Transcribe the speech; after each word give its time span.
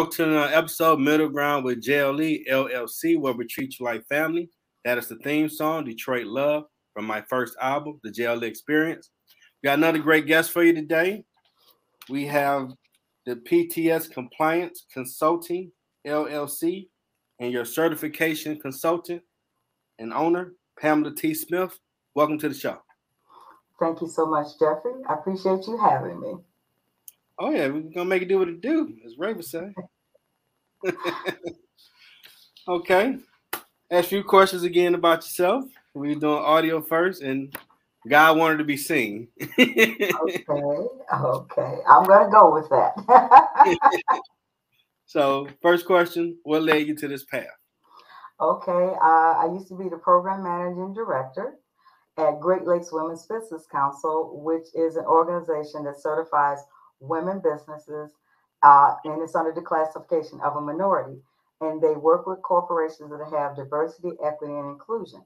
Welcome 0.00 0.16
to 0.16 0.24
another 0.24 0.54
episode, 0.54 0.98
Middle 0.98 1.28
Ground 1.28 1.62
with 1.62 1.84
JLE 1.84 2.48
LLC, 2.50 3.20
where 3.20 3.34
we 3.34 3.46
treat 3.46 3.78
you 3.78 3.84
like 3.84 4.02
family. 4.06 4.48
That 4.86 4.96
is 4.96 5.08
the 5.08 5.16
theme 5.16 5.50
song, 5.50 5.84
Detroit 5.84 6.26
Love, 6.26 6.64
from 6.94 7.04
my 7.04 7.20
first 7.28 7.54
album, 7.60 8.00
The 8.02 8.08
JLE 8.08 8.44
Experience. 8.44 9.10
We 9.62 9.66
got 9.66 9.76
another 9.76 9.98
great 9.98 10.24
guest 10.24 10.52
for 10.52 10.64
you 10.64 10.72
today. 10.72 11.24
We 12.08 12.24
have 12.28 12.70
the 13.26 13.36
PTS 13.36 14.10
Compliance 14.10 14.86
Consulting 14.90 15.70
LLC 16.06 16.88
and 17.38 17.52
your 17.52 17.66
certification 17.66 18.58
consultant 18.58 19.20
and 19.98 20.14
owner, 20.14 20.54
Pamela 20.80 21.14
T. 21.14 21.34
Smith. 21.34 21.78
Welcome 22.14 22.38
to 22.38 22.48
the 22.48 22.54
show. 22.54 22.78
Thank 23.78 24.00
you 24.00 24.08
so 24.08 24.24
much, 24.24 24.46
Jeffrey. 24.58 24.92
I 25.06 25.12
appreciate 25.12 25.66
you 25.66 25.76
having 25.76 26.18
me. 26.22 26.36
Oh 27.42 27.50
yeah, 27.50 27.68
we're 27.68 27.80
gonna 27.80 28.04
make 28.04 28.20
it 28.20 28.28
do 28.28 28.38
what 28.38 28.48
it 28.48 28.60
do, 28.60 28.94
as 29.06 29.16
Ray 29.16 29.32
would 29.32 29.46
say. 29.46 29.72
okay. 32.68 33.16
Ask 33.90 34.06
a 34.06 34.08
few 34.08 34.22
questions 34.22 34.62
again 34.62 34.94
about 34.94 35.20
yourself. 35.20 35.64
We're 35.94 36.16
doing 36.16 36.34
audio 36.38 36.82
first, 36.82 37.22
and 37.22 37.56
God 38.06 38.36
wanted 38.36 38.58
to 38.58 38.64
be 38.64 38.76
seen. 38.76 39.28
okay, 39.58 40.44
okay. 40.50 41.78
I'm 41.88 42.04
gonna 42.04 42.30
go 42.30 42.52
with 42.52 42.68
that. 42.68 42.92
so, 45.06 45.48
first 45.62 45.86
question: 45.86 46.36
What 46.42 46.62
led 46.62 46.86
you 46.86 46.94
to 46.96 47.08
this 47.08 47.24
path? 47.24 47.46
Okay, 48.38 48.94
uh, 49.02 49.34
I 49.38 49.48
used 49.50 49.68
to 49.68 49.78
be 49.78 49.88
the 49.88 49.96
program 49.96 50.42
managing 50.42 50.92
director 50.92 51.54
at 52.18 52.38
Great 52.38 52.66
Lakes 52.66 52.92
Women's 52.92 53.26
Business 53.26 53.64
Council, 53.72 54.42
which 54.44 54.66
is 54.74 54.96
an 54.96 55.06
organization 55.06 55.84
that 55.84 56.02
certifies 56.02 56.58
women 57.00 57.40
businesses, 57.42 58.12
uh, 58.62 58.94
and 59.04 59.22
it's 59.22 59.34
under 59.34 59.52
the 59.52 59.62
classification 59.62 60.40
of 60.42 60.56
a 60.56 60.60
minority. 60.60 61.20
And 61.60 61.82
they 61.82 61.94
work 61.94 62.26
with 62.26 62.42
corporations 62.42 63.10
that 63.10 63.26
have 63.32 63.56
diversity, 63.56 64.12
equity, 64.24 64.54
and 64.54 64.70
inclusion. 64.70 65.24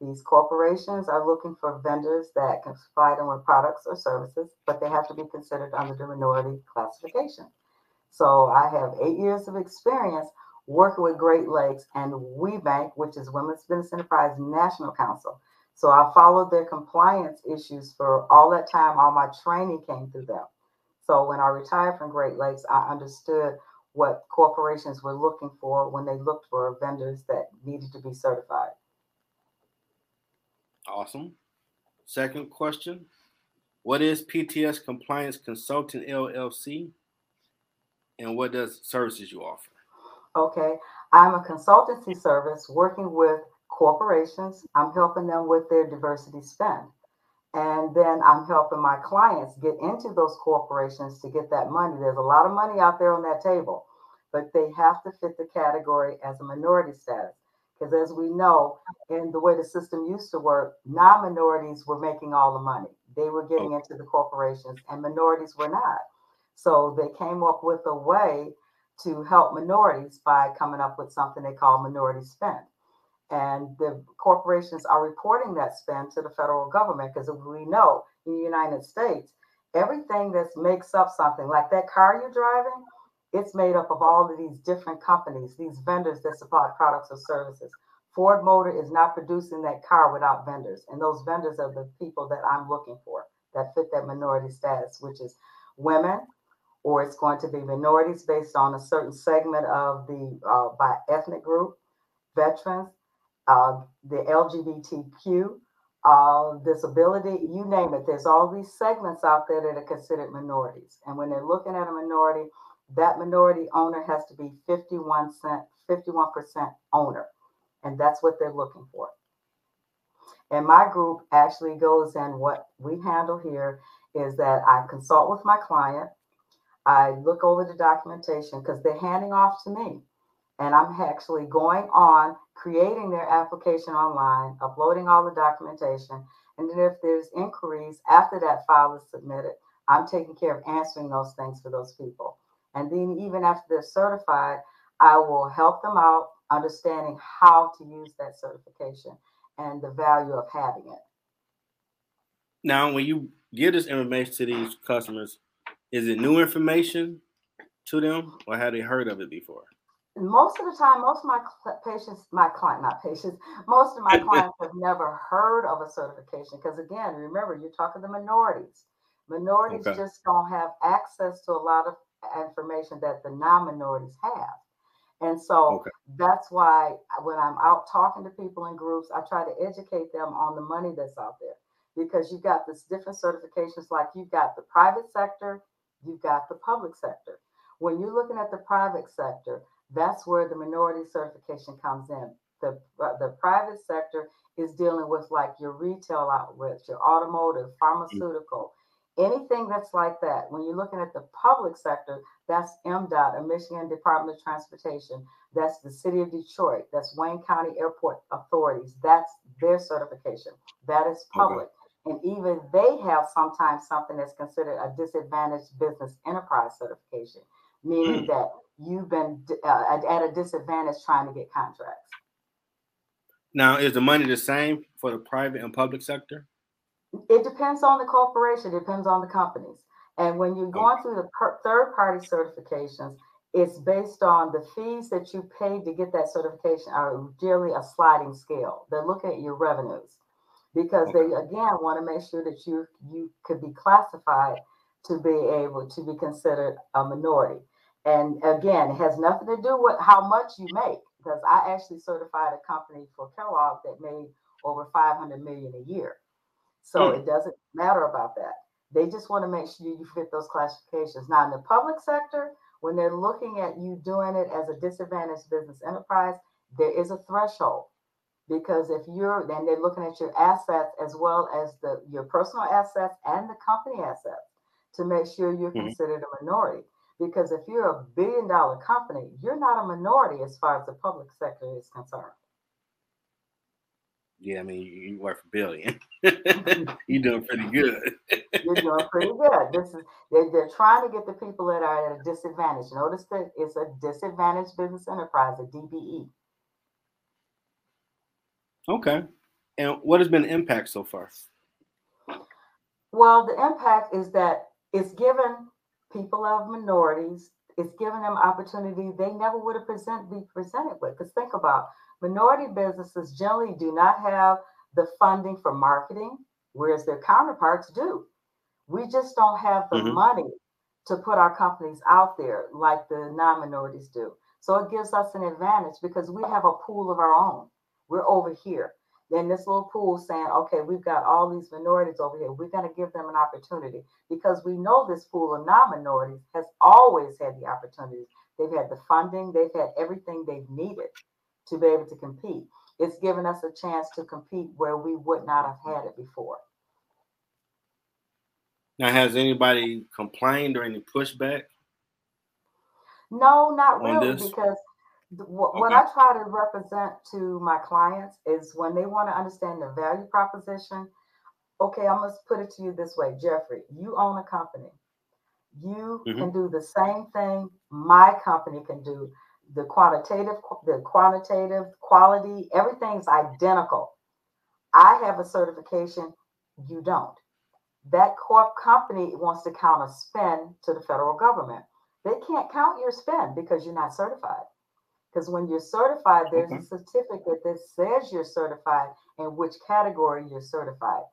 These 0.00 0.22
corporations 0.22 1.08
are 1.08 1.26
looking 1.26 1.56
for 1.60 1.80
vendors 1.84 2.28
that 2.34 2.62
can 2.62 2.74
supply 2.76 3.14
them 3.16 3.28
with 3.28 3.44
products 3.44 3.86
or 3.86 3.96
services, 3.96 4.50
but 4.66 4.80
they 4.80 4.88
have 4.88 5.06
to 5.08 5.14
be 5.14 5.24
considered 5.30 5.72
under 5.74 5.94
the 5.94 6.06
minority 6.06 6.60
classification. 6.72 7.46
So 8.10 8.46
I 8.46 8.68
have 8.70 8.94
eight 9.02 9.18
years 9.18 9.48
of 9.48 9.56
experience 9.56 10.28
working 10.66 11.04
with 11.04 11.18
Great 11.18 11.48
Lakes 11.48 11.86
and 11.94 12.12
WBENC, 12.12 12.92
which 12.96 13.16
is 13.16 13.30
Women's 13.30 13.64
Business 13.68 13.92
Enterprise 13.92 14.36
National 14.38 14.92
Council. 14.92 15.40
So 15.74 15.90
I 15.90 16.10
followed 16.14 16.50
their 16.50 16.64
compliance 16.64 17.40
issues 17.44 17.94
for 17.96 18.30
all 18.32 18.50
that 18.50 18.70
time. 18.70 18.98
All 18.98 19.12
my 19.12 19.28
training 19.42 19.82
came 19.86 20.10
through 20.10 20.26
them. 20.26 20.44
So 21.06 21.28
when 21.28 21.40
I 21.40 21.48
retired 21.48 21.98
from 21.98 22.10
Great 22.10 22.36
Lakes, 22.36 22.64
I 22.70 22.88
understood 22.90 23.56
what 23.92 24.24
corporations 24.28 25.02
were 25.02 25.14
looking 25.14 25.50
for 25.60 25.88
when 25.88 26.04
they 26.04 26.16
looked 26.16 26.46
for 26.50 26.76
vendors 26.80 27.22
that 27.28 27.48
needed 27.64 27.92
to 27.92 28.00
be 28.00 28.12
certified. 28.12 28.70
Awesome. 30.86 31.32
Second 32.06 32.50
question 32.50 33.06
What 33.82 34.02
is 34.02 34.22
PTS 34.22 34.84
Compliance 34.84 35.36
Consulting 35.36 36.02
LLC 36.02 36.90
and 38.18 38.36
what 38.36 38.52
does 38.52 38.80
services 38.82 39.30
you 39.30 39.40
offer? 39.42 39.70
Okay, 40.36 40.74
I'm 41.12 41.34
a 41.34 41.44
consultancy 41.44 42.20
service 42.20 42.68
working 42.68 43.12
with 43.12 43.40
corporations. 43.68 44.64
I'm 44.74 44.92
helping 44.92 45.26
them 45.26 45.48
with 45.48 45.68
their 45.68 45.88
diversity 45.88 46.42
spend. 46.42 46.88
And 47.54 47.94
then 47.94 48.20
I'm 48.26 48.46
helping 48.46 48.82
my 48.82 48.96
clients 48.96 49.56
get 49.62 49.76
into 49.80 50.12
those 50.12 50.36
corporations 50.42 51.20
to 51.20 51.30
get 51.30 51.50
that 51.50 51.70
money. 51.70 51.94
There's 52.00 52.16
a 52.16 52.20
lot 52.20 52.46
of 52.46 52.52
money 52.52 52.80
out 52.80 52.98
there 52.98 53.14
on 53.14 53.22
that 53.22 53.42
table, 53.42 53.86
but 54.32 54.52
they 54.52 54.72
have 54.76 55.04
to 55.04 55.12
fit 55.20 55.38
the 55.38 55.46
category 55.54 56.16
as 56.24 56.40
a 56.40 56.44
minority 56.44 56.98
status. 56.98 57.34
Because 57.78 57.94
as 57.94 58.12
we 58.12 58.28
know, 58.30 58.78
in 59.08 59.30
the 59.30 59.38
way 59.38 59.56
the 59.56 59.64
system 59.64 60.06
used 60.06 60.32
to 60.32 60.40
work, 60.40 60.74
non 60.84 61.22
minorities 61.22 61.86
were 61.86 61.98
making 61.98 62.34
all 62.34 62.52
the 62.52 62.58
money. 62.58 62.88
They 63.16 63.30
were 63.30 63.46
getting 63.46 63.72
into 63.72 63.94
the 63.96 64.04
corporations, 64.04 64.80
and 64.88 65.00
minorities 65.00 65.56
were 65.56 65.68
not. 65.68 66.00
So 66.56 66.96
they 66.98 67.16
came 67.18 67.42
up 67.44 67.60
with 67.62 67.80
a 67.86 67.94
way 67.94 68.50
to 69.02 69.22
help 69.24 69.54
minorities 69.54 70.20
by 70.24 70.50
coming 70.58 70.80
up 70.80 70.98
with 70.98 71.12
something 71.12 71.42
they 71.42 71.52
call 71.52 71.82
minority 71.82 72.24
spend 72.24 72.58
and 73.30 73.76
the 73.78 74.02
corporations 74.18 74.84
are 74.84 75.02
reporting 75.08 75.54
that 75.54 75.76
spend 75.76 76.10
to 76.12 76.22
the 76.22 76.30
federal 76.30 76.68
government 76.68 77.12
because 77.14 77.30
we 77.30 77.64
know 77.64 78.04
in 78.26 78.36
the 78.36 78.42
United 78.42 78.84
States, 78.84 79.32
everything 79.74 80.32
that 80.32 80.48
makes 80.56 80.94
up 80.94 81.08
something 81.16 81.46
like 81.46 81.70
that 81.70 81.88
car 81.88 82.20
you're 82.20 82.32
driving, 82.32 82.84
it's 83.32 83.54
made 83.54 83.74
up 83.74 83.90
of 83.90 84.02
all 84.02 84.30
of 84.30 84.38
these 84.38 84.58
different 84.60 85.02
companies, 85.02 85.56
these 85.58 85.78
vendors 85.84 86.22
that 86.22 86.38
supply 86.38 86.70
products 86.76 87.08
or 87.10 87.18
services. 87.18 87.70
Ford 88.14 88.44
Motor 88.44 88.80
is 88.80 88.92
not 88.92 89.14
producing 89.14 89.62
that 89.62 89.82
car 89.82 90.12
without 90.12 90.46
vendors, 90.46 90.84
and 90.88 91.00
those 91.00 91.22
vendors 91.26 91.58
are 91.58 91.72
the 91.72 91.90
people 91.98 92.28
that 92.28 92.42
I'm 92.48 92.68
looking 92.68 92.96
for 93.04 93.24
that 93.54 93.74
fit 93.74 93.86
that 93.92 94.06
minority 94.06 94.50
status, 94.50 94.98
which 95.00 95.20
is 95.20 95.36
women, 95.76 96.20
or 96.82 97.02
it's 97.02 97.16
going 97.16 97.40
to 97.40 97.48
be 97.48 97.58
minorities 97.58 98.22
based 98.24 98.56
on 98.56 98.74
a 98.74 98.80
certain 98.80 99.12
segment 99.12 99.66
of 99.66 100.06
the 100.06 100.38
uh, 100.48 100.68
by 100.78 100.94
ethnic 101.08 101.42
group, 101.42 101.76
veterans, 102.36 102.90
uh, 103.46 103.80
the 104.08 104.24
LGBTQ, 104.28 105.58
uh, 106.04 106.58
disability, 106.64 107.42
you 107.42 107.64
name 107.66 107.94
it. 107.94 108.04
There's 108.06 108.26
all 108.26 108.54
these 108.54 108.72
segments 108.78 109.24
out 109.24 109.46
there 109.48 109.60
that 109.62 109.78
are 109.78 109.84
considered 109.84 110.32
minorities. 110.32 110.98
And 111.06 111.16
when 111.16 111.30
they're 111.30 111.44
looking 111.44 111.74
at 111.74 111.88
a 111.88 111.92
minority, 111.92 112.48
that 112.96 113.18
minority 113.18 113.66
owner 113.72 114.04
has 114.06 114.24
to 114.26 114.34
be 114.34 114.52
51 114.66 115.32
cent, 115.32 115.62
51% 115.88 116.74
owner. 116.92 117.26
And 117.82 117.98
that's 117.98 118.22
what 118.22 118.38
they're 118.38 118.52
looking 118.52 118.86
for. 118.92 119.08
And 120.50 120.66
my 120.66 120.88
group 120.92 121.20
actually 121.32 121.76
goes 121.76 122.16
in 122.16 122.38
what 122.38 122.66
we 122.78 123.00
handle 123.00 123.38
here 123.38 123.80
is 124.14 124.36
that 124.36 124.62
I 124.66 124.86
consult 124.88 125.30
with 125.30 125.44
my 125.44 125.56
client. 125.56 126.10
I 126.86 127.10
look 127.10 127.42
over 127.42 127.64
the 127.64 127.74
documentation 127.74 128.60
because 128.60 128.82
they're 128.82 128.98
handing 128.98 129.32
off 129.32 129.64
to 129.64 129.70
me. 129.70 130.00
And 130.58 130.74
I'm 130.74 131.00
actually 131.00 131.46
going 131.46 131.88
on 131.92 132.36
creating 132.54 133.10
their 133.10 133.28
application 133.28 133.94
online, 133.94 134.56
uploading 134.62 135.08
all 135.08 135.24
the 135.24 135.34
documentation. 135.34 136.24
And 136.58 136.70
then 136.70 136.78
if 136.78 136.94
there's 137.02 137.28
inquiries 137.36 138.00
after 138.08 138.38
that 138.40 138.66
file 138.66 138.94
is 138.94 139.02
submitted, 139.10 139.52
I'm 139.88 140.06
taking 140.06 140.34
care 140.34 140.56
of 140.56 140.64
answering 140.66 141.10
those 141.10 141.34
things 141.34 141.60
for 141.60 141.70
those 141.70 141.92
people. 141.92 142.38
And 142.74 142.90
then 142.90 143.18
even 143.20 143.44
after 143.44 143.62
they're 143.68 143.82
certified, 143.82 144.58
I 145.00 145.16
will 145.16 145.48
help 145.48 145.82
them 145.82 145.96
out 145.96 146.28
understanding 146.50 147.18
how 147.20 147.72
to 147.78 147.84
use 147.84 148.14
that 148.18 148.38
certification 148.38 149.12
and 149.58 149.82
the 149.82 149.90
value 149.90 150.32
of 150.32 150.46
having 150.52 150.84
it. 150.86 150.98
Now, 152.62 152.92
when 152.92 153.04
you 153.04 153.30
give 153.54 153.74
this 153.74 153.86
information 153.86 154.34
to 154.34 154.46
these 154.46 154.76
customers, 154.86 155.38
is 155.92 156.08
it 156.08 156.18
new 156.18 156.40
information 156.40 157.20
to 157.86 158.00
them 158.00 158.38
or 158.46 158.56
have 158.56 158.72
they 158.72 158.80
heard 158.80 159.08
of 159.08 159.20
it 159.20 159.30
before? 159.30 159.64
Most 160.16 160.60
of 160.60 160.66
the 160.66 160.76
time, 160.76 161.00
most 161.00 161.20
of 161.20 161.24
my 161.24 161.40
patients, 161.84 162.26
my 162.30 162.48
client, 162.48 162.82
not 162.82 163.02
patients, 163.02 163.38
most 163.66 163.96
of 163.96 164.04
my 164.04 164.18
clients 164.24 164.54
have 164.60 164.70
never 164.74 165.18
heard 165.28 165.66
of 165.66 165.82
a 165.82 165.90
certification 165.90 166.58
because, 166.62 166.78
again, 166.78 167.14
remember, 167.14 167.58
you're 167.60 167.72
talking 167.72 168.02
to 168.02 168.08
minorities. 168.08 168.84
Minorities 169.28 169.86
okay. 169.86 169.96
just 169.96 170.22
don't 170.24 170.50
have 170.50 170.70
access 170.84 171.40
to 171.46 171.52
a 171.52 171.58
lot 171.58 171.86
of 171.86 171.94
information 172.46 172.98
that 173.00 173.22
the 173.22 173.30
non 173.30 173.66
minorities 173.66 174.16
have. 174.22 174.54
And 175.20 175.40
so 175.40 175.80
okay. 175.80 175.90
that's 176.18 176.50
why 176.50 176.92
when 177.22 177.38
I'm 177.38 177.56
out 177.62 177.84
talking 177.90 178.24
to 178.24 178.30
people 178.30 178.66
in 178.66 178.76
groups, 178.76 179.08
I 179.14 179.20
try 179.28 179.44
to 179.44 179.54
educate 179.66 180.12
them 180.12 180.34
on 180.34 180.54
the 180.54 180.60
money 180.60 180.92
that's 180.96 181.16
out 181.18 181.36
there 181.40 181.56
because 181.96 182.30
you've 182.30 182.42
got 182.42 182.66
this 182.66 182.82
different 182.90 183.18
certifications 183.18 183.90
like 183.90 184.08
you've 184.14 184.30
got 184.30 184.56
the 184.56 184.62
private 184.62 185.10
sector, 185.12 185.62
you've 186.04 186.20
got 186.20 186.48
the 186.48 186.56
public 186.56 186.94
sector. 186.96 187.38
When 187.78 188.00
you're 188.00 188.12
looking 188.12 188.38
at 188.38 188.50
the 188.50 188.58
private 188.58 189.08
sector, 189.10 189.62
that's 189.92 190.26
where 190.26 190.48
the 190.48 190.56
minority 190.56 191.08
certification 191.10 191.76
comes 191.82 192.10
in. 192.10 192.30
The, 192.60 192.80
uh, 193.02 193.18
the 193.18 193.36
private 193.40 193.78
sector 193.86 194.28
is 194.56 194.72
dealing 194.72 195.08
with 195.08 195.26
like 195.30 195.54
your 195.60 195.72
retail 195.72 196.30
outlets, 196.32 196.88
your 196.88 197.00
automotive, 197.02 197.70
pharmaceutical, 197.78 198.72
anything 199.18 199.68
that's 199.68 199.92
like 199.92 200.20
that. 200.22 200.50
When 200.50 200.62
you're 200.62 200.76
looking 200.76 201.00
at 201.00 201.12
the 201.12 201.24
public 201.32 201.76
sector, 201.76 202.20
that's 202.48 202.72
MDOT, 202.86 203.40
a 203.40 203.42
Michigan 203.42 203.88
Department 203.88 204.38
of 204.38 204.42
Transportation. 204.42 205.24
That's 205.54 205.78
the 205.78 205.90
city 205.90 206.20
of 206.20 206.30
Detroit. 206.30 206.86
That's 206.92 207.16
Wayne 207.16 207.40
County 207.46 207.78
Airport 207.78 208.18
Authorities. 208.32 208.94
That's 209.02 209.30
their 209.60 209.78
certification. 209.78 210.52
That 210.88 211.06
is 211.06 211.26
public. 211.32 211.66
Okay. 211.66 211.70
And 212.06 212.20
even 212.24 212.60
they 212.72 212.98
have 213.02 213.26
sometimes 213.32 213.86
something 213.88 214.16
that's 214.16 214.34
considered 214.34 214.76
a 214.76 214.94
disadvantaged 214.96 215.78
business 215.78 216.16
enterprise 216.26 216.72
certification, 216.78 217.40
meaning 217.82 218.24
mm. 218.24 218.26
that 218.26 218.50
you've 218.78 219.08
been 219.08 219.44
uh, 219.64 220.00
at 220.08 220.22
a 220.22 220.32
disadvantage 220.34 220.96
trying 221.04 221.26
to 221.26 221.32
get 221.32 221.52
contracts. 221.52 222.10
Now, 223.54 223.76
is 223.76 223.92
the 223.92 224.00
money 224.00 224.26
the 224.26 224.36
same 224.36 224.84
for 224.96 225.12
the 225.12 225.18
private 225.18 225.62
and 225.62 225.72
public 225.72 226.02
sector? 226.02 226.46
It 227.30 227.44
depends 227.44 227.84
on 227.84 227.98
the 227.98 228.04
corporation, 228.04 228.74
it 228.74 228.80
depends 228.80 229.06
on 229.06 229.20
the 229.20 229.28
companies. 229.28 229.84
And 230.18 230.38
when 230.38 230.56
you're 230.56 230.70
going 230.70 231.02
through 231.02 231.16
the 231.16 231.28
per- 231.38 231.58
third 231.62 231.94
party 231.94 232.26
certifications, 232.26 233.16
it's 233.52 233.78
based 233.78 234.22
on 234.22 234.50
the 234.50 234.66
fees 234.74 235.08
that 235.10 235.32
you 235.32 235.48
paid 235.58 235.84
to 235.84 235.94
get 235.94 236.12
that 236.12 236.28
certification 236.32 236.92
are 236.92 237.28
generally 237.40 237.72
a 237.72 237.82
sliding 237.94 238.34
scale. 238.34 238.86
They're 238.90 239.06
looking 239.06 239.30
at 239.30 239.40
your 239.40 239.54
revenues 239.54 240.18
because 240.74 241.08
okay. 241.08 241.18
they 241.18 241.24
again 241.26 241.78
want 241.80 242.00
to 242.00 242.04
make 242.04 242.28
sure 242.28 242.42
that 242.42 242.66
you 242.66 242.86
you 243.12 243.30
could 243.44 243.60
be 243.60 243.72
classified 243.74 244.58
to 245.06 245.18
be 245.20 245.30
able 245.30 245.88
to 245.88 246.04
be 246.04 246.18
considered 246.18 246.78
a 246.94 247.04
minority. 247.04 247.60
And 248.04 248.36
again, 248.44 248.90
it 248.90 248.96
has 248.96 249.18
nothing 249.18 249.48
to 249.48 249.62
do 249.62 249.76
with 249.80 249.96
how 250.00 250.28
much 250.28 250.52
you 250.58 250.66
make 250.72 251.00
because 251.18 251.40
I 251.48 251.72
actually 251.72 252.00
certified 252.00 252.52
a 252.52 252.66
company 252.66 253.06
for 253.16 253.30
Kellogg 253.36 253.78
that 253.84 254.00
made 254.00 254.28
over 254.64 254.88
500 254.92 255.42
million 255.42 255.72
a 255.74 255.90
year. 255.90 256.16
So 256.82 257.00
mm. 257.00 257.18
it 257.18 257.26
doesn't 257.26 257.54
matter 257.74 258.04
about 258.04 258.36
that. 258.36 258.52
They 258.94 259.06
just 259.06 259.30
want 259.30 259.44
to 259.44 259.48
make 259.48 259.66
sure 259.66 259.86
you 259.86 260.06
fit 260.14 260.30
those 260.30 260.46
classifications. 260.48 261.28
Now, 261.28 261.46
in 261.46 261.50
the 261.50 261.58
public 261.58 261.96
sector, 262.04 262.52
when 262.80 262.96
they're 262.96 263.16
looking 263.16 263.60
at 263.60 263.78
you 263.78 264.00
doing 264.04 264.36
it 264.36 264.48
as 264.54 264.68
a 264.68 264.78
disadvantaged 264.80 265.48
business 265.50 265.80
enterprise, 265.86 266.34
there 266.76 266.92
is 266.98 267.10
a 267.10 267.18
threshold 267.26 267.86
because 268.48 268.90
if 268.90 269.02
you're 269.08 269.46
then 269.48 269.64
they're 269.64 269.80
looking 269.80 270.04
at 270.04 270.20
your 270.20 270.36
assets 270.38 270.90
as 271.02 271.14
well 271.16 271.48
as 271.54 271.72
the 271.82 272.02
your 272.10 272.24
personal 272.24 272.64
assets 272.64 273.14
and 273.24 273.48
the 273.48 273.56
company 273.64 274.02
assets 274.02 274.52
to 274.94 275.04
make 275.04 275.26
sure 275.26 275.54
you're 275.54 275.70
mm-hmm. 275.70 275.86
considered 275.86 276.22
a 276.22 276.44
minority. 276.44 276.84
Because 277.20 277.52
if 277.52 277.60
you're 277.68 277.90
a 277.90 278.04
billion 278.16 278.48
dollar 278.48 278.76
company, 278.76 279.28
you're 279.42 279.58
not 279.58 279.84
a 279.84 279.86
minority 279.86 280.42
as 280.42 280.58
far 280.58 280.80
as 280.80 280.86
the 280.86 280.94
public 280.94 281.28
sector 281.38 281.78
is 281.78 281.88
concerned. 281.94 282.32
Yeah, 284.40 284.60
I 284.60 284.62
mean, 284.62 284.82
you're 284.82 285.18
worth 285.18 285.38
a 285.44 285.48
billion. 285.50 285.98
you're 286.22 287.22
doing 287.22 287.44
pretty 287.44 287.70
good. 287.70 288.14
you're 288.64 288.74
doing 288.74 289.06
pretty 289.10 289.28
good. 289.28 289.72
This 289.72 289.88
is 289.94 290.02
they're, 290.30 290.50
they're 290.50 290.68
trying 290.76 291.06
to 291.06 291.12
get 291.12 291.24
the 291.24 291.32
people 291.32 291.66
that 291.68 291.82
are 291.82 292.14
at 292.14 292.20
a 292.20 292.24
disadvantage. 292.24 292.86
Notice 292.92 293.24
that 293.30 293.50
it's 293.56 293.76
a 293.76 293.86
disadvantaged 294.02 294.76
business 294.76 295.06
enterprise, 295.08 295.58
a 295.60 295.62
DBE. 295.62 296.28
Okay. 298.88 299.22
And 299.78 299.96
what 300.02 300.20
has 300.20 300.28
been 300.28 300.42
the 300.42 300.52
impact 300.52 300.88
so 300.88 301.04
far? 301.04 301.30
Well, 303.12 303.46
the 303.46 303.54
impact 303.54 304.14
is 304.14 304.30
that 304.32 304.68
it's 304.92 305.12
given 305.14 305.68
people 306.14 306.46
of 306.46 306.68
minorities, 306.68 307.50
it's 307.76 307.92
giving 307.98 308.22
them 308.22 308.38
opportunity 308.38 309.10
they 309.18 309.32
never 309.32 309.58
would 309.58 309.76
have 309.76 309.86
present, 309.86 310.30
be 310.30 310.40
presented 310.54 310.96
with. 311.02 311.18
Because 311.18 311.32
think 311.32 311.52
about 311.54 311.88
minority 312.22 312.72
businesses 312.72 313.36
generally 313.36 313.74
do 313.78 313.92
not 313.92 314.20
have 314.20 314.58
the 314.94 315.06
funding 315.18 315.58
for 315.60 315.74
marketing, 315.74 316.38
whereas 316.72 317.04
their 317.04 317.20
counterparts 317.20 317.90
do. 317.90 318.26
We 318.86 319.08
just 319.08 319.34
don't 319.34 319.58
have 319.58 319.84
the 319.90 319.98
mm-hmm. 319.98 320.14
money 320.14 320.50
to 321.06 321.16
put 321.16 321.38
our 321.38 321.54
companies 321.56 322.00
out 322.08 322.38
there 322.38 322.66
like 322.72 323.08
the 323.08 323.32
non 323.34 323.60
minorities 323.60 324.08
do. 324.08 324.32
So 324.60 324.76
it 324.76 324.90
gives 324.90 325.12
us 325.12 325.34
an 325.34 325.42
advantage 325.42 325.96
because 326.00 326.30
we 326.30 326.42
have 326.42 326.64
a 326.64 326.72
pool 326.86 327.10
of 327.10 327.18
our 327.18 327.34
own. 327.34 327.68
We're 328.08 328.26
over 328.26 328.54
here. 328.64 328.92
Then 329.30 329.48
this 329.48 329.66
little 329.66 329.90
pool 329.92 330.18
saying, 330.18 330.46
okay, 330.54 330.80
we've 330.80 331.04
got 331.04 331.24
all 331.24 331.48
these 331.48 331.72
minorities 331.72 332.20
over 332.20 332.38
here. 332.38 332.52
We're 332.52 332.68
going 332.68 332.88
to 332.88 332.94
give 332.94 333.12
them 333.12 333.28
an 333.28 333.36
opportunity 333.36 334.02
because 334.28 334.62
we 334.64 334.72
know 334.76 335.06
this 335.08 335.24
pool 335.24 335.54
of 335.54 335.66
non 335.66 335.90
minorities 335.90 336.42
has 336.54 336.66
always 336.80 337.36
had 337.40 337.58
the 337.60 337.66
opportunities. 337.66 338.26
They've 338.58 338.70
had 338.70 338.90
the 338.90 338.98
funding, 339.08 339.52
they've 339.52 339.74
had 339.74 339.90
everything 339.98 340.44
they've 340.46 340.68
needed 340.68 341.08
to 341.68 341.78
be 341.78 341.86
able 341.86 342.06
to 342.06 342.16
compete. 342.16 342.64
It's 342.98 343.18
given 343.18 343.46
us 343.46 343.64
a 343.64 343.72
chance 343.72 344.08
to 344.14 344.24
compete 344.24 344.68
where 344.76 344.96
we 344.96 345.16
would 345.16 345.46
not 345.46 345.66
have 345.66 345.78
had 345.84 346.06
it 346.06 346.16
before. 346.16 346.58
Now, 348.98 349.10
has 349.10 349.34
anybody 349.34 350.04
complained 350.14 350.76
or 350.76 350.84
any 350.84 351.00
pushback? 351.00 351.62
No, 353.30 353.74
not 353.74 354.00
really, 354.00 354.34
because 354.34 354.76
what, 355.30 355.74
okay. 355.74 355.94
I 355.94 356.06
try 356.12 356.32
to 356.34 356.44
represent 356.48 357.14
to 357.32 357.60
my 357.60 357.78
clients 357.78 358.36
is 358.46 358.72
when 358.74 358.94
they 358.94 359.06
want 359.06 359.28
to 359.28 359.36
understand 359.36 359.82
the 359.82 359.92
value 359.96 360.26
proposition. 360.30 361.08
Okay, 361.80 362.06
I 362.06 362.14
must 362.18 362.46
put 362.46 362.60
it 362.60 362.70
to 362.76 362.82
you 362.82 362.92
this 362.92 363.14
way, 363.16 363.36
Jeffrey. 363.40 363.82
You 363.94 364.16
own 364.16 364.38
a 364.38 364.44
company. 364.44 364.90
You 365.82 366.22
mm-hmm. 366.26 366.38
can 366.38 366.52
do 366.52 366.68
the 366.68 366.82
same 366.82 367.26
thing 367.32 367.68
my 367.90 368.34
company 368.44 368.80
can 368.86 369.02
do. 369.02 369.30
The 369.74 369.84
quantitative, 369.84 370.56
the 370.86 371.02
quantitative 371.04 371.86
quality, 372.00 372.68
everything's 372.74 373.26
identical. 373.26 374.12
I 374.92 375.20
have 375.24 375.40
a 375.40 375.44
certification. 375.44 376.32
You 376.88 377.02
don't. 377.02 377.34
That 378.12 378.36
corp 378.36 378.74
company 378.76 379.34
wants 379.34 379.64
to 379.64 379.72
count 379.72 380.08
a 380.08 380.12
spend 380.12 380.74
to 380.84 380.92
the 380.92 381.00
federal 381.00 381.36
government. 381.36 381.82
They 382.24 382.34
can't 382.46 382.70
count 382.70 383.00
your 383.00 383.10
spend 383.10 383.56
because 383.56 383.84
you're 383.84 383.94
not 383.94 384.14
certified. 384.14 384.64
Because 385.34 385.50
when 385.50 385.68
you're 385.68 385.80
certified, 385.80 386.46
there's 386.52 386.70
a 386.70 386.76
mm-hmm. 386.76 386.84
certificate 386.84 387.64
that 387.64 387.80
says 387.80 388.32
you're 388.32 388.44
certified 388.44 389.08
and 389.38 389.56
which 389.56 389.74
category 389.86 390.44
you're 390.48 390.62
certified. 390.62 391.24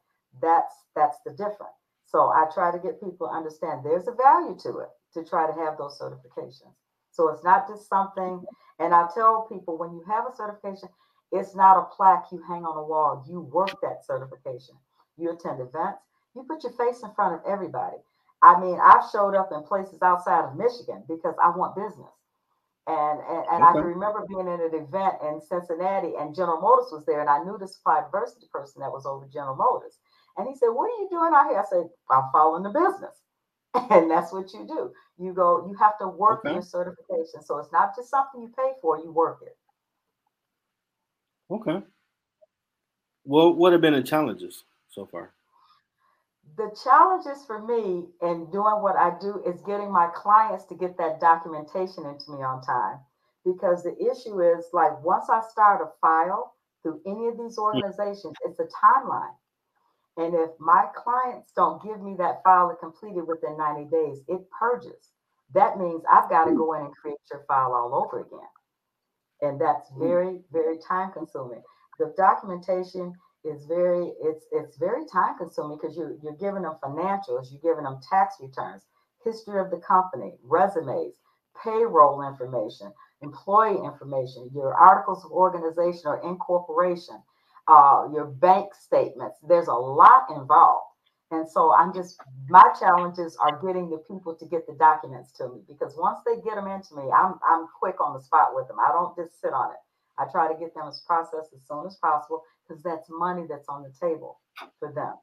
That's 0.42 0.74
that's 0.95 1.18
the 1.24 1.31
difference. 1.31 1.77
So 2.06 2.30
I 2.30 2.45
try 2.53 2.71
to 2.71 2.80
get 2.80 3.00
people 3.00 3.27
to 3.27 3.33
understand 3.33 3.81
there's 3.83 4.07
a 4.07 4.13
value 4.13 4.57
to 4.63 4.80
it 4.80 4.89
to 5.13 5.24
try 5.24 5.45
to 5.45 5.53
have 5.53 5.77
those 5.77 6.00
certifications. 6.00 6.74
So 7.12 7.30
it's 7.30 7.44
not 7.44 7.68
just 7.68 7.88
something, 7.88 8.44
and 8.80 8.94
I 8.94 9.07
tell 9.13 9.48
people 9.51 9.77
when 9.77 9.94
you 9.94 10.04
have 10.07 10.25
a 10.25 10.36
certification, 10.36 10.89
it's 11.31 11.56
not 11.56 11.77
a 11.77 11.95
plaque 11.95 12.25
you 12.31 12.42
hang 12.47 12.65
on 12.65 12.77
a 12.77 12.83
wall. 12.83 13.24
You 13.30 13.42
work 13.42 13.80
that 13.81 14.06
certification. 14.06 14.75
You 15.18 15.31
attend 15.31 15.59
events, 15.59 16.01
you 16.36 16.44
put 16.44 16.63
your 16.63 16.74
face 16.74 17.04
in 17.04 17.13
front 17.13 17.36
of 17.36 17.42
everybody. 17.45 17.97
I 18.42 18.59
mean, 18.59 18.80
I've 18.81 19.09
showed 19.12 19.36
up 19.36 19.51
in 19.51 19.62
places 19.63 20.01
outside 20.01 20.45
of 20.45 20.56
Michigan 20.56 21.04
because 21.07 21.36
I 21.42 21.56
want 21.56 21.75
business. 21.75 22.09
And 22.88 23.19
and, 23.19 23.44
and 23.51 23.62
okay. 23.62 23.69
I 23.69 23.74
can 23.74 23.83
remember 23.83 24.25
being 24.28 24.48
in 24.48 24.60
an 24.62 24.74
event 24.74 25.16
in 25.22 25.42
Cincinnati 25.42 26.13
and 26.19 26.36
General 26.36 26.62
Motors 26.62 26.89
was 26.92 27.06
there, 27.06 27.22
and 27.22 27.30
I 27.30 27.44
knew 27.44 27.57
the 27.60 27.68
supply 27.68 28.01
diversity 28.01 28.48
person 28.51 28.81
that 28.81 28.92
was 28.92 29.06
over 29.06 29.28
General 29.31 29.56
Motors. 29.56 30.00
And 30.38 30.48
he 30.48 30.56
said, 30.56 30.69
What 30.69 30.86
are 30.86 31.01
you 31.01 31.07
doing 31.10 31.31
out 31.33 31.50
here? 31.50 31.60
I 31.60 31.66
said, 31.69 31.89
I'm 32.10 32.31
following 32.31 32.63
the 32.63 32.69
business. 32.69 33.18
And 33.89 34.12
that's 34.12 34.33
what 34.33 34.51
you 34.54 34.68
do. 34.68 34.92
You 35.18 35.33
go, 35.33 35.66
you 35.66 35.76
have 35.78 35.97
to 36.00 36.07
work 36.07 36.44
okay. 36.44 36.54
your 36.54 36.61
certification. 36.61 37.42
So 37.42 37.57
it's 37.57 37.71
not 37.71 37.95
just 37.95 38.09
something 38.09 38.42
you 38.42 38.52
pay 38.57 38.71
for, 38.81 38.97
you 38.97 39.14
work 39.14 39.40
it. 39.45 39.56
Okay. 41.50 41.81
Well, 43.23 43.54
what 43.54 43.71
have 43.71 43.81
been 43.81 43.94
the 43.94 44.02
challenges 44.02 44.66
so 44.90 45.06
far? 45.06 45.31
The 46.57 46.75
challenges 46.83 47.45
for 47.45 47.59
me 47.59 48.07
in 48.21 48.49
doing 48.51 48.81
what 48.81 48.95
I 48.95 49.13
do 49.19 49.41
is 49.45 49.61
getting 49.61 49.91
my 49.91 50.07
clients 50.13 50.65
to 50.65 50.75
get 50.75 50.97
that 50.97 51.19
documentation 51.19 52.05
into 52.05 52.31
me 52.31 52.43
on 52.43 52.61
time. 52.61 52.99
Because 53.45 53.83
the 53.83 53.95
issue 53.97 54.39
is 54.41 54.65
like 54.73 55.01
once 55.03 55.29
I 55.29 55.41
start 55.49 55.81
a 55.81 55.89
file 55.99 56.53
through 56.83 57.01
any 57.05 57.27
of 57.27 57.37
these 57.37 57.57
organizations, 57.57 58.35
it's 58.45 58.59
a 58.59 58.67
timeline. 58.67 59.33
And 60.17 60.35
if 60.35 60.51
my 60.59 60.85
clients 60.95 61.51
don't 61.55 61.81
give 61.81 62.01
me 62.01 62.15
that 62.17 62.43
file 62.43 62.75
completed 62.79 63.25
within 63.27 63.57
90 63.57 63.89
days, 63.89 64.21
it 64.27 64.41
purges. 64.51 65.11
That 65.53 65.79
means 65.79 66.03
I've 66.11 66.29
got 66.29 66.45
to 66.45 66.55
go 66.55 66.73
in 66.73 66.81
and 66.81 66.95
create 66.95 67.17
your 67.31 67.43
file 67.47 67.73
all 67.73 67.95
over 67.95 68.21
again. 68.21 68.47
And 69.41 69.59
that's 69.59 69.89
hmm. 69.89 69.99
very, 69.99 70.39
very 70.51 70.77
time 70.77 71.11
consuming. 71.11 71.63
The 71.97 72.13
documentation 72.17 73.13
is 73.45 73.66
very 73.66 74.14
it's 74.21 74.45
it's 74.52 74.78
very 74.78 75.06
time 75.12 75.38
consuming 75.38 75.78
because 75.81 75.98
you're 75.98 76.16
you're 76.24 76.38
giving 76.38 76.64
them 76.64 76.76
financials, 76.83 77.52
you're 77.52 77.74
giving 77.74 77.86
them 77.86 78.00
tax 78.10 78.36
returns, 78.42 78.83
history 79.24 79.60
of 79.60 79.71
the 79.71 79.78
company, 79.78 80.33
resumes, 80.44 81.16
payroll 81.64 82.28
information, 82.28 82.92
employee 83.21 83.83
information, 83.86 84.50
your 84.54 84.74
articles 84.76 85.26
of 85.26 85.31
organization 85.31 86.04
or 86.06 86.21
incorporation, 86.30 87.21
uh, 87.68 88.07
your 88.14 88.26
bank 88.26 88.74
statements. 88.76 89.38
There's 89.48 89.68
a 89.68 89.74
lot 89.74 90.26
involved. 90.30 90.86
And 91.31 91.50
so 91.50 91.74
I'm 91.74 91.94
just 91.94 92.18
my 92.50 92.64
challenges 92.80 93.38
are 93.42 93.62
getting 93.66 93.90
the 93.90 94.00
people 94.00 94.36
to 94.36 94.45
get 94.48 94.68
the 94.68 94.74
documents 94.74 95.31
to 95.33 95.50
me 95.50 95.62
because 95.68 95.95
once 95.98 96.19
they 96.26 96.36
get 96.42 96.56
them 96.56 96.68
into 96.68 96.95
me, 96.95 97.04
I'm 97.12 97.36
I'm 97.48 97.68
quick 97.80 98.02
on 98.02 98.14
the 98.14 98.21
spot 98.21 98.50
with 98.54 98.68
them. 98.68 98.78
I 98.80 98.92
don't 98.92 99.16
just 99.16 99.40
sit 99.42 99.54
on 99.54 99.71
it. 99.71 99.91
I 100.18 100.25
try 100.31 100.51
to 100.51 100.59
get 100.59 100.73
them 100.73 100.87
as 100.87 101.01
processed 101.06 101.51
as 101.56 101.61
soon 101.68 101.85
as 101.85 101.95
possible 101.97 102.44
because 102.68 102.83
that's 102.83 103.07
money 103.09 103.45
that's 103.49 103.68
on 103.68 103.83
the 103.83 103.91
table 103.99 104.39
for 104.80 104.91
them. 104.94 105.13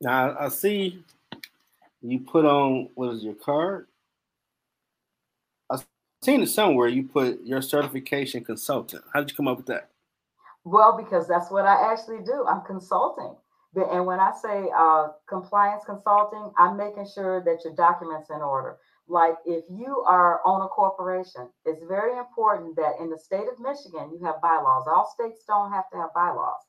Now 0.00 0.36
I 0.38 0.48
see 0.48 1.02
you 2.02 2.20
put 2.20 2.44
on 2.44 2.90
what 2.94 3.14
is 3.14 3.24
your 3.24 3.34
card? 3.34 3.86
I've 5.70 5.86
seen 6.22 6.42
it 6.42 6.48
somewhere. 6.48 6.88
You 6.88 7.04
put 7.04 7.44
your 7.44 7.62
certification 7.62 8.44
consultant. 8.44 9.02
How 9.12 9.20
did 9.20 9.30
you 9.30 9.36
come 9.36 9.48
up 9.48 9.56
with 9.56 9.66
that? 9.66 9.90
Well, 10.64 10.96
because 10.96 11.28
that's 11.28 11.50
what 11.50 11.64
I 11.64 11.92
actually 11.92 12.24
do. 12.24 12.44
I'm 12.48 12.62
consulting. 12.62 13.34
And 13.76 14.06
when 14.06 14.20
I 14.20 14.32
say 14.40 14.68
uh, 14.76 15.08
compliance 15.28 15.82
consulting, 15.84 16.50
I'm 16.56 16.76
making 16.76 17.06
sure 17.14 17.42
that 17.44 17.62
your 17.62 17.74
documents 17.74 18.30
in 18.30 18.40
order. 18.40 18.76
Like 19.08 19.36
if 19.46 19.64
you 19.70 20.02
are 20.08 20.40
on 20.46 20.62
a 20.62 20.68
corporation, 20.68 21.50
it's 21.66 21.84
very 21.84 22.18
important 22.18 22.76
that 22.76 23.00
in 23.00 23.10
the 23.10 23.18
state 23.18 23.48
of 23.52 23.60
Michigan, 23.60 24.10
you 24.12 24.24
have 24.26 24.40
bylaws. 24.42 24.86
All 24.88 25.10
states 25.14 25.44
don't 25.46 25.72
have 25.72 25.90
to 25.92 25.98
have 25.98 26.14
bylaws. 26.14 26.62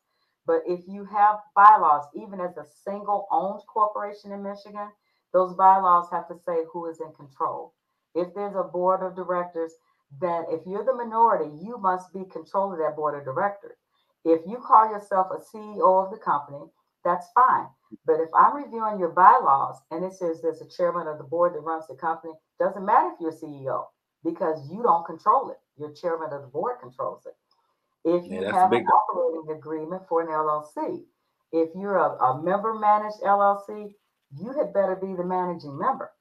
But 0.45 0.63
if 0.67 0.81
you 0.87 1.05
have 1.05 1.39
bylaws, 1.55 2.05
even 2.15 2.41
as 2.41 2.57
a 2.57 2.65
single 2.85 3.27
owned 3.31 3.61
corporation 3.67 4.31
in 4.33 4.43
Michigan, 4.43 4.89
those 5.33 5.55
bylaws 5.55 6.09
have 6.11 6.27
to 6.29 6.37
say 6.45 6.65
who 6.73 6.87
is 6.87 7.01
in 7.01 7.13
control. 7.13 7.73
if 8.15 8.33
there's 8.35 8.55
a 8.55 8.63
board 8.63 9.03
of 9.03 9.15
directors, 9.15 9.73
then 10.21 10.45
if 10.49 10.61
you're 10.65 10.85
the 10.85 10.93
minority, 10.93 11.49
you 11.63 11.77
must 11.79 12.13
be 12.13 12.25
control 12.25 12.73
of 12.73 12.79
that 12.79 12.95
board 12.95 13.17
of 13.17 13.25
directors. 13.25 13.77
If 14.25 14.41
you 14.47 14.57
call 14.57 14.91
yourself 14.91 15.27
a 15.31 15.39
CEO 15.39 16.05
of 16.05 16.11
the 16.11 16.17
company, 16.19 16.65
that's 17.07 17.27
fine. 17.33 17.67
But 18.05 18.19
if 18.19 18.29
I'm 18.35 18.57
reviewing 18.57 18.99
your 18.99 19.11
bylaws 19.11 19.77
and 19.91 20.03
it 20.03 20.13
says 20.13 20.41
there's 20.41 20.61
a 20.61 20.67
chairman 20.67 21.07
of 21.07 21.17
the 21.17 21.23
board 21.23 21.55
that 21.55 21.61
runs 21.61 21.87
the 21.87 21.95
company, 21.95 22.33
doesn't 22.59 22.85
matter 22.85 23.11
if 23.13 23.21
you're 23.21 23.31
CEO 23.31 23.85
because 24.25 24.69
you 24.69 24.83
don't 24.83 25.05
control 25.05 25.51
it. 25.51 25.57
Your 25.79 25.93
chairman 25.93 26.33
of 26.33 26.41
the 26.41 26.49
board 26.49 26.77
controls 26.81 27.25
it. 27.25 27.35
If 28.03 28.29
you 28.29 28.43
yeah, 28.43 28.51
have 28.51 28.73
an 28.73 28.83
operating 28.83 29.55
agreement 29.57 30.03
for 30.09 30.21
an 30.21 30.27
LLC, 30.27 31.03
if 31.53 31.69
you're 31.75 31.97
a, 31.97 32.11
a 32.11 32.43
member 32.43 32.73
managed 32.73 33.21
LLC, 33.23 33.93
you 34.37 34.53
had 34.53 34.73
better 34.73 34.95
be 34.97 35.15
the 35.15 35.23
managing 35.25 35.77
member 35.79 36.11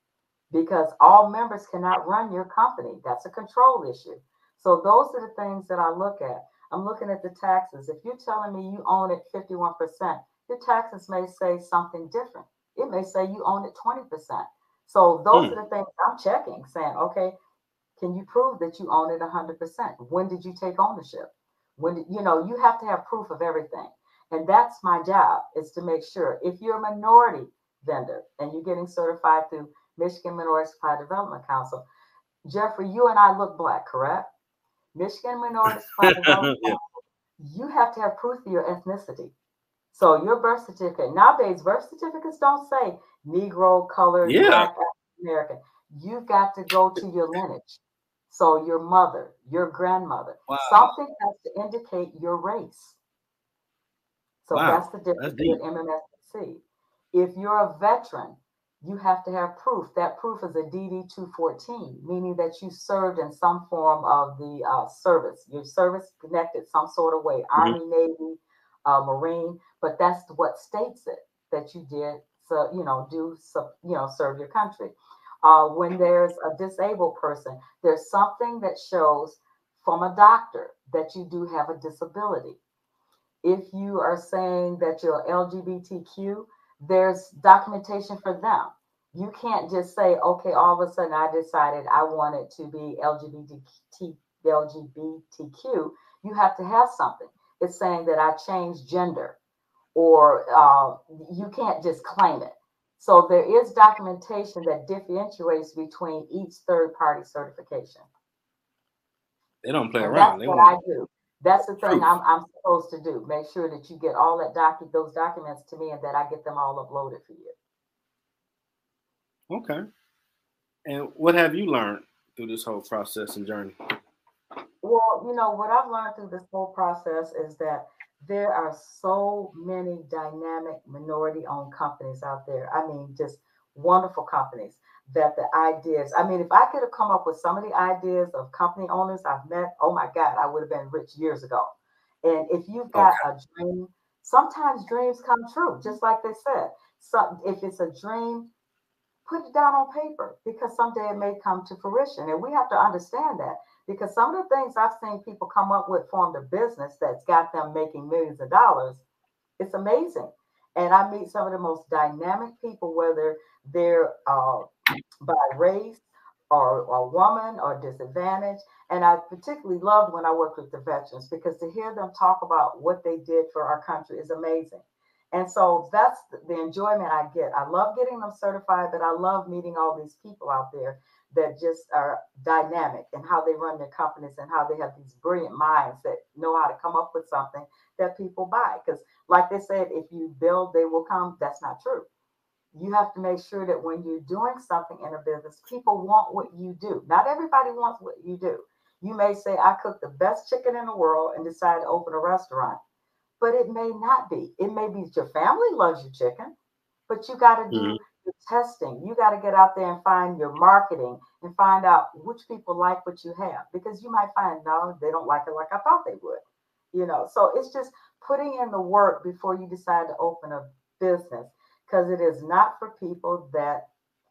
because 0.53 0.93
all 1.01 1.31
members 1.31 1.67
cannot 1.71 2.07
run 2.07 2.33
your 2.33 2.45
company. 2.45 3.01
That's 3.05 3.27
a 3.27 3.31
control 3.31 3.91
issue. 3.91 4.19
So 4.59 4.81
those 4.85 5.11
are 5.15 5.29
the 5.29 5.35
things 5.37 5.69
that 5.69 5.79
I 5.81 5.91
look 5.91 6.23
at. 6.23 6.45
I'm 6.73 6.85
looking 6.85 7.11
at 7.11 7.23
the 7.23 7.35
taxes. 7.41 7.89
If 7.89 7.99
you're 8.05 8.19
telling 8.25 8.55
me 8.55 8.71
you 8.71 8.85
own 8.87 9.11
it 9.11 9.23
51%, 9.35 9.75
your 10.49 10.59
taxes 10.65 11.09
may 11.09 11.27
say 11.27 11.59
something 11.59 12.09
different. 12.09 12.47
It 12.77 12.91
may 12.91 13.03
say 13.03 13.25
you 13.25 13.43
own 13.45 13.65
it 13.65 13.73
20%. 13.85 14.07
So 14.87 15.23
those 15.25 15.49
hmm. 15.49 15.59
are 15.59 15.65
the 15.65 15.71
things 15.71 15.87
I'm 16.07 16.19
checking, 16.19 16.63
saying, 16.67 16.95
okay, 16.97 17.33
can 17.99 18.15
you 18.15 18.25
prove 18.27 18.59
that 18.61 18.79
you 18.79 18.91
own 18.91 19.11
it 19.11 19.21
100%? 19.21 20.11
When 20.11 20.29
did 20.29 20.45
you 20.45 20.55
take 20.59 20.79
ownership? 20.79 21.33
When 21.77 21.97
did, 21.97 22.07
you 22.11 22.23
know, 22.23 22.47
you 22.47 22.61
have 22.63 22.79
to 22.81 22.87
have 22.87 23.07
proof 23.07 23.31
of 23.31 23.43
everything. 23.43 23.89
And 24.31 24.47
that's 24.49 24.77
my 24.83 25.03
job 25.05 25.43
is 25.57 25.73
to 25.73 25.83
make 25.83 26.03
sure 26.05 26.39
if 26.43 26.61
you're 26.61 26.79
a 26.79 26.81
minority 26.81 27.47
vendor 27.85 28.23
and 28.39 28.53
you're 28.53 28.63
getting 28.63 28.87
certified 28.87 29.45
through 29.49 29.69
Michigan 29.99 30.37
Minority 30.37 30.71
Supply 30.73 30.97
Development 31.01 31.47
Council, 31.47 31.85
Jeffrey, 32.51 32.89
you 32.89 33.09
and 33.09 33.19
I 33.19 33.37
look 33.37 33.57
black, 33.57 33.87
correct? 33.87 34.29
Michigan 34.95 35.41
Minority 35.41 35.81
Supply 35.95 36.13
Development. 36.13 36.59
Council, 36.63 36.79
you 37.55 37.69
have 37.69 37.95
to 37.95 38.01
have 38.01 38.17
proof 38.17 38.45
of 38.45 38.53
your 38.53 38.65
ethnicity. 38.65 39.31
So 39.97 40.23
your 40.23 40.37
birth 40.41 40.67
certificate 40.67 41.15
nowadays, 41.15 41.63
birth 41.63 41.89
certificates 41.89 42.39
don't 42.39 42.69
say 42.69 42.99
Negro, 43.27 43.89
colored, 43.89 44.31
yeah. 44.31 44.69
American. 45.23 45.59
You've 46.05 46.27
got 46.27 46.55
to 46.57 46.65
go 46.65 46.91
to 46.91 47.07
your 47.15 47.31
lineage. 47.31 47.79
So 48.29 48.67
your 48.67 48.79
mother, 48.79 49.31
your 49.51 49.71
grandmother, 49.71 50.37
wow. 50.51 50.59
something 50.69 51.07
has 51.23 51.35
to 51.47 51.63
indicate 51.63 52.11
your 52.21 52.37
race. 52.37 52.95
So 54.47 54.57
wow. 54.57 54.73
that's 54.73 54.91
the 54.91 54.99
difference 54.99 55.35
with 55.39 55.63
MMSC. 55.63 56.57
If 57.15 57.35
you're 57.35 57.59
a 57.59 57.79
veteran, 57.79 58.37
you 58.87 58.99
have 58.99 59.25
to 59.25 59.33
have 59.33 59.57
proof. 59.57 59.89
That 59.97 60.19
proof 60.19 60.41
is 60.45 60.55
a 60.55 60.69
DD 60.69 61.09
214, 61.15 62.01
meaning 62.05 62.37
that 62.37 62.53
you 62.61 62.71
served 62.71 63.19
in 63.19 63.33
some 63.33 63.67
form 63.71 64.05
of 64.05 64.37
the 64.37 64.63
uh, 64.71 64.89
service. 64.89 65.47
Your 65.51 65.65
service 65.65 66.13
connected 66.21 66.69
some 66.69 66.87
sort 66.95 67.17
of 67.17 67.25
way, 67.25 67.37
mm-hmm. 67.37 67.61
Army, 67.61 67.87
Navy, 67.87 68.37
uh, 68.87 69.03
Marine, 69.05 69.59
but 69.83 69.99
that's 69.99 70.23
what 70.37 70.59
states 70.59 71.07
it 71.07 71.19
that 71.53 71.75
you 71.75 71.87
did. 71.91 72.21
So 72.49 72.71
you 72.75 72.85
know, 72.85 73.09
do 73.11 73.37
so, 73.41 73.71
you 73.85 73.95
know 73.95 74.09
serve 74.17 74.39
your 74.39 74.49
country. 74.49 74.91
Uh, 75.45 75.69
when 75.69 75.99
there's 75.99 76.33
a 76.45 76.57
disabled 76.59 77.17
person, 77.21 77.59
there's 77.83 78.11
something 78.11 78.61
that 78.61 78.79
shows 78.91 79.39
from 79.85 80.03
a 80.03 80.15
doctor 80.17 80.71
that 80.93 81.11
you 81.17 81.29
do 81.31 81.47
have 81.47 81.69
a 81.71 81.79
disability. 81.81 82.57
If 83.45 83.73
you 83.73 84.01
are 84.01 84.17
saying 84.19 84.79
that 84.81 85.03
you're 85.03 85.25
LGBTQ, 85.29 86.47
there's 86.89 87.31
documentation 87.43 88.19
for 88.19 88.41
them. 88.41 88.67
You 89.15 89.33
can't 89.41 89.71
just 89.71 89.95
say, 89.97 90.17
okay, 90.17 90.53
all 90.53 90.81
of 90.83 90.89
a 90.89 90.93
sudden 90.93 91.15
I 91.15 91.31
decided 91.33 91.87
I 91.93 92.05
wanted 92.05 92.51
to 92.57 92.69
be 92.69 92.97
LGBT, 93.03 94.17
LGBTQ. 94.45 95.91
You 96.25 96.35
have 96.35 96.57
to 96.59 96.65
have 96.65 96.89
something. 96.97 97.29
It's 97.61 97.79
saying 97.79 98.07
that 98.07 98.19
I 98.19 98.33
changed 98.47 98.89
gender, 98.89 99.37
or 99.95 100.45
uh, 100.55 100.97
you 101.33 101.51
can't 101.55 101.83
just 101.83 102.05
claim 102.05 102.43
it. 102.43 102.53
So 102.99 103.27
there 103.29 103.63
is 103.63 103.73
documentation 103.73 104.63
that 104.65 104.87
differentiates 104.89 105.73
between 105.73 106.27
each 106.31 106.55
third 106.67 106.93
party 106.95 107.23
certification. 107.25 108.03
They 109.65 109.73
don't 109.73 109.91
play 109.91 110.03
and 110.03 110.13
around. 110.13 110.39
That's 110.39 110.49
what 110.49 110.59
I 110.59 110.77
do. 110.87 111.09
That's 111.43 111.67
the 111.67 111.75
thing 111.75 112.03
I'm, 112.03 112.21
I'm 112.25 112.45
supposed 112.57 112.91
to 112.91 113.01
do. 113.03 113.25
Make 113.29 113.47
sure 113.53 113.69
that 113.69 113.89
you 113.91 113.99
get 113.99 114.15
all 114.15 114.39
that 114.39 114.55
docu- 114.55 114.93
those 114.93 115.13
documents 115.13 115.63
to 115.71 115.77
me 115.77 115.91
and 115.91 116.01
that 116.03 116.15
I 116.15 116.29
get 116.31 116.45
them 116.45 116.57
all 116.57 116.77
uploaded 116.77 117.25
for 117.27 117.33
you. 117.33 117.53
Okay. 119.51 119.89
And 120.87 121.09
what 121.15 121.35
have 121.35 121.55
you 121.55 121.67
learned 121.67 122.05
through 122.37 122.47
this 122.47 122.65
whole 122.65 122.81
process 122.81 123.37
and 123.37 123.47
journey? 123.47 123.75
Well, 124.89 125.25
you 125.27 125.35
know, 125.35 125.51
what 125.51 125.71
I've 125.71 125.91
learned 125.91 126.15
through 126.17 126.31
this 126.31 126.47
whole 126.53 126.69
process 126.69 127.33
is 127.33 127.57
that 127.59 127.87
there 128.29 128.53
are 128.53 128.77
so 129.01 129.53
many 129.55 130.03
dynamic 130.11 130.77
minority 130.87 131.47
owned 131.47 131.73
companies 131.73 132.23
out 132.23 132.47
there. 132.47 132.71
I 132.75 132.87
mean, 132.87 133.15
just 133.17 133.39
wonderful 133.75 134.25
companies 134.25 134.79
that 135.15 135.37
the 135.37 135.47
ideas, 135.57 136.13
I 136.17 136.29
mean, 136.29 136.41
if 136.41 136.51
I 136.51 136.67
could 136.73 136.81
have 136.81 136.91
come 136.91 137.11
up 137.11 137.25
with 137.27 137.37
some 137.37 137.57
of 137.57 137.65
the 137.65 137.75
ideas 137.77 138.31
of 138.35 138.51
company 138.53 138.87
owners 138.91 139.21
I've 139.25 139.49
met, 139.49 139.77
oh 139.81 139.93
my 139.95 140.09
God, 140.15 140.37
I 140.41 140.47
would 140.47 140.63
have 140.63 140.71
been 140.71 140.89
rich 140.91 141.11
years 141.17 141.45
ago. 141.45 141.65
And 142.25 142.47
if 142.51 142.67
you've 142.69 142.91
got 142.91 143.15
okay. 143.25 143.37
a 143.37 143.63
dream, 143.63 143.89
sometimes 144.23 144.85
dreams 144.89 145.23
come 145.25 145.41
true, 145.53 145.81
just 145.83 146.03
like 146.03 146.23
they 146.23 146.35
said. 146.45 146.69
So 146.99 147.39
if 147.47 147.63
it's 147.63 147.79
a 147.79 147.93
dream, 148.01 148.51
put 149.29 149.47
it 149.47 149.55
down 149.55 149.75
on 149.75 149.93
paper 149.93 150.39
because 150.45 150.75
someday 150.77 151.11
it 151.11 151.19
may 151.19 151.35
come 151.43 151.65
to 151.69 151.77
fruition. 151.77 152.31
And 152.31 152.43
we 152.43 152.51
have 152.51 152.69
to 152.71 152.77
understand 152.77 153.39
that 153.39 153.57
because 153.89 154.15
some 154.15 154.35
of 154.35 154.45
the 154.45 154.55
things 154.55 154.75
I've 154.77 154.99
seen 155.03 155.21
people 155.21 155.47
come 155.49 155.73
up 155.73 155.89
with 155.89 156.09
formed 156.11 156.37
a 156.37 156.43
business 156.43 156.95
that's 157.01 157.25
got 157.25 157.53
them 157.53 157.73
making 157.75 158.09
millions 158.09 158.41
of 158.41 158.51
dollars. 158.51 158.97
It's 159.61 159.75
amazing. 159.75 160.31
And 160.77 160.93
I 160.93 161.11
meet 161.11 161.29
some 161.31 161.47
of 161.47 161.53
the 161.53 161.59
most 161.59 161.89
dynamic 161.91 162.53
people, 162.63 162.95
whether 162.95 163.37
they're 163.73 164.15
uh, 164.27 164.63
by 165.23 165.35
race 165.57 166.01
or 166.51 166.83
a 166.83 167.09
woman 167.09 167.59
or 167.61 167.81
disadvantaged. 167.81 168.61
And 168.91 169.05
I 169.05 169.17
particularly 169.29 169.81
loved 169.81 170.13
when 170.13 170.27
I 170.27 170.33
worked 170.33 170.59
with 170.59 170.71
the 170.71 170.79
veterans 170.79 171.29
because 171.29 171.57
to 171.59 171.71
hear 171.71 171.95
them 171.95 172.11
talk 172.19 172.41
about 172.43 172.83
what 172.83 173.03
they 173.05 173.17
did 173.19 173.47
for 173.53 173.65
our 173.65 173.83
country 173.83 174.19
is 174.19 174.31
amazing. 174.31 174.83
And 175.33 175.51
so 175.51 175.89
that's 175.93 176.21
the 176.49 176.61
enjoyment 176.61 177.11
I 177.11 177.27
get. 177.35 177.51
I 177.57 177.69
love 177.69 177.97
getting 177.97 178.21
them 178.21 178.33
certified, 178.39 178.89
but 178.93 179.03
I 179.03 179.13
love 179.13 179.49
meeting 179.49 179.75
all 179.79 179.99
these 180.01 180.17
people 180.23 180.51
out 180.51 180.71
there 180.73 181.01
that 181.37 181.61
just 181.61 181.85
are 181.95 182.21
dynamic 182.45 183.07
and 183.15 183.25
how 183.29 183.45
they 183.45 183.55
run 183.55 183.79
their 183.79 183.91
companies 183.97 184.37
and 184.39 184.51
how 184.51 184.69
they 184.69 184.79
have 184.83 184.93
these 184.99 185.15
brilliant 185.23 185.57
minds 185.57 185.99
that 186.05 186.17
know 186.37 186.61
how 186.61 186.69
to 186.69 186.79
come 186.83 186.97
up 186.97 187.13
with 187.15 187.29
something 187.29 187.65
that 187.99 188.19
people 188.19 188.47
buy. 188.47 188.79
Because, 188.85 189.01
like 189.29 189.51
they 189.51 189.61
said, 189.61 189.89
if 189.93 190.07
you 190.13 190.35
build, 190.41 190.75
they 190.75 190.87
will 190.87 191.05
come. 191.05 191.39
That's 191.41 191.63
not 191.63 191.83
true. 191.83 192.03
You 192.79 192.93
have 192.95 193.15
to 193.15 193.21
make 193.21 193.41
sure 193.41 193.67
that 193.67 193.83
when 193.83 194.05
you're 194.05 194.21
doing 194.29 194.55
something 194.61 194.99
in 195.07 195.15
a 195.15 195.23
business, 195.27 195.61
people 195.69 196.07
want 196.07 196.35
what 196.35 196.49
you 196.57 196.77
do. 196.81 197.03
Not 197.09 197.27
everybody 197.29 197.71
wants 197.71 198.03
what 198.03 198.17
you 198.25 198.39
do. 198.39 198.59
You 199.03 199.17
may 199.17 199.35
say, 199.35 199.57
I 199.57 199.77
cook 199.83 200.01
the 200.03 200.09
best 200.09 200.49
chicken 200.51 200.77
in 200.77 200.87
the 200.87 200.97
world 200.97 201.33
and 201.37 201.47
decide 201.47 201.81
to 201.81 201.87
open 201.89 202.15
a 202.15 202.19
restaurant, 202.21 202.79
but 203.41 203.55
it 203.55 203.69
may 203.69 203.91
not 203.95 204.31
be. 204.31 204.53
It 204.59 204.73
may 204.75 204.89
be 204.89 205.05
your 205.17 205.29
family 205.29 205.69
loves 205.73 206.03
your 206.05 206.13
chicken, 206.31 206.57
but 207.09 207.29
you 207.29 207.37
got 207.37 207.65
to 207.65 207.73
do 207.73 207.83
mm-hmm 207.83 207.97
testing. 208.49 209.03
You 209.07 209.15
got 209.15 209.31
to 209.31 209.41
get 209.41 209.55
out 209.55 209.77
there 209.77 209.93
and 209.93 210.03
find 210.03 210.39
your 210.39 210.53
marketing 210.53 211.19
and 211.43 211.55
find 211.57 211.85
out 211.85 212.09
which 212.15 212.43
people 212.49 212.77
like 212.77 213.05
what 213.07 213.25
you 213.25 213.35
have 213.39 213.67
because 213.73 214.03
you 214.03 214.11
might 214.11 214.29
find 214.35 214.61
no, 214.65 214.97
they 215.01 215.11
don't 215.11 215.27
like 215.27 215.43
it 215.47 215.53
like 215.55 215.69
I 215.73 215.79
thought 215.79 216.05
they 216.07 216.17
would. 216.23 216.39
You 216.93 217.07
know, 217.07 217.29
so 217.33 217.53
it's 217.57 217.73
just 217.73 217.91
putting 218.27 218.59
in 218.63 218.71
the 218.71 218.81
work 218.81 219.23
before 219.25 219.55
you 219.57 219.69
decide 219.69 220.09
to 220.09 220.17
open 220.19 220.53
a 220.53 220.67
business 221.01 221.47
because 221.87 222.11
it 222.11 222.21
is 222.21 222.43
not 222.43 222.79
for 222.79 222.95
people 222.99 223.49
that 223.53 223.89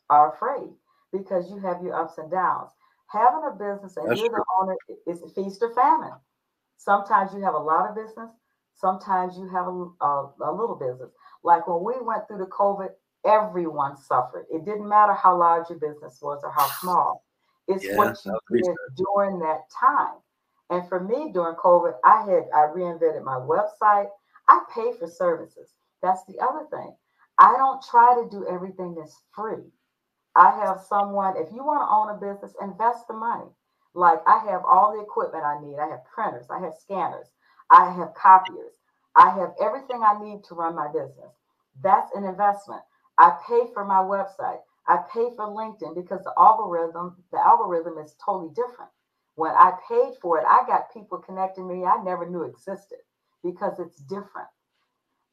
are 0.10 0.34
afraid 0.34 0.70
because 1.12 1.50
you 1.50 1.60
have 1.60 1.82
your 1.84 1.94
ups 1.96 2.18
and 2.18 2.32
downs. 2.32 2.72
Having 3.08 3.50
a 3.50 3.52
business 3.52 3.98
and 3.98 4.08
That's 4.10 4.20
you're 4.20 4.30
true. 4.30 4.40
the 4.40 4.46
owner 4.62 4.76
is 5.08 5.22
feast 5.34 5.62
or 5.62 5.74
famine. 5.74 6.14
Sometimes 6.78 7.34
you 7.34 7.42
have 7.42 7.54
a 7.54 7.60
lot 7.60 7.90
of 7.90 7.96
business, 7.96 8.30
sometimes 8.74 9.38
you 9.38 9.48
have 9.50 9.68
a, 9.68 10.06
a, 10.06 10.34
a 10.42 10.52
little 10.52 10.76
business. 10.76 11.12
Like 11.44 11.68
when 11.68 11.84
we 11.84 11.94
went 12.04 12.28
through 12.28 12.40
the 12.40 12.48
COVID, 12.48 12.90
everyone 13.26 13.98
suffered. 13.98 14.46
It 14.52 14.66
didn't 14.66 14.88
matter 14.88 15.14
how 15.14 15.38
large 15.38 15.70
your 15.70 15.80
business 15.80 16.20
was 16.22 16.42
or 16.44 16.52
how 16.52 16.68
small. 16.82 17.24
It's 17.68 17.86
yeah, 17.86 17.96
what 17.98 18.18
you 18.26 18.38
did 18.52 18.76
during 18.96 19.40
that 19.40 19.62
time. 19.80 20.16
And 20.70 20.88
for 20.88 21.00
me 21.00 21.32
during 21.32 21.56
COVID, 21.56 21.94
I 22.04 22.22
had 22.22 22.44
I 22.54 22.68
reinvented 22.76 23.24
my 23.24 23.36
website. 23.36 24.08
I 24.48 24.64
pay 24.74 24.94
for 25.00 25.08
services. 25.08 25.74
That's 26.02 26.24
the 26.26 26.40
other 26.40 26.66
thing. 26.70 26.96
I 27.38 27.54
don't 27.58 27.84
try 27.84 28.16
to 28.16 28.30
do 28.30 28.48
everything 28.48 28.96
that's 28.96 29.22
free. 29.34 29.64
I 30.36 30.52
have 30.66 30.82
someone, 30.88 31.36
if 31.38 31.52
you 31.52 31.64
want 31.64 31.82
to 31.82 31.94
own 31.94 32.10
a 32.10 32.34
business, 32.34 32.56
invest 32.62 33.08
the 33.08 33.14
money. 33.14 33.50
Like 33.94 34.20
I 34.28 34.40
have 34.50 34.64
all 34.66 34.94
the 34.96 35.04
equipment 35.04 35.46
I 35.46 35.60
need. 35.62 35.78
I 35.80 35.88
have 35.88 36.06
printers, 36.06 36.48
I 36.50 36.60
have 36.60 36.74
scanners, 36.76 37.28
I 37.70 37.92
have 37.92 38.14
copiers, 38.14 38.74
I 39.16 39.30
have 39.30 39.54
everything 39.62 40.04
I 40.04 40.22
need 40.22 40.44
to 40.46 40.56
run 40.56 40.76
my 40.76 40.88
business. 40.88 41.34
That's 41.82 42.12
an 42.16 42.26
investment. 42.26 42.82
I 43.20 43.38
pay 43.48 43.62
for 43.74 43.86
my 43.86 44.02
website. 44.04 44.60
I 44.88 44.98
pay 45.14 45.30
for 45.38 45.48
LinkedIn 45.48 45.96
because 45.96 46.24
the 46.26 46.34
algorithm, 46.38 47.18
the 47.32 47.40
algorithm 47.40 47.98
is 48.00 48.16
totally 48.26 48.52
different. 48.56 48.92
When 49.36 49.52
I 49.54 49.74
paid 49.90 50.14
for 50.22 50.40
it, 50.40 50.46
I 50.48 50.64
got 50.68 50.94
people 50.94 51.20
connecting 51.20 51.68
me 51.68 51.86
I 51.86 52.04
never 52.04 52.30
knew 52.30 52.44
existed 52.44 53.00
because 53.44 53.80
it's 53.80 54.00
different. 54.04 54.50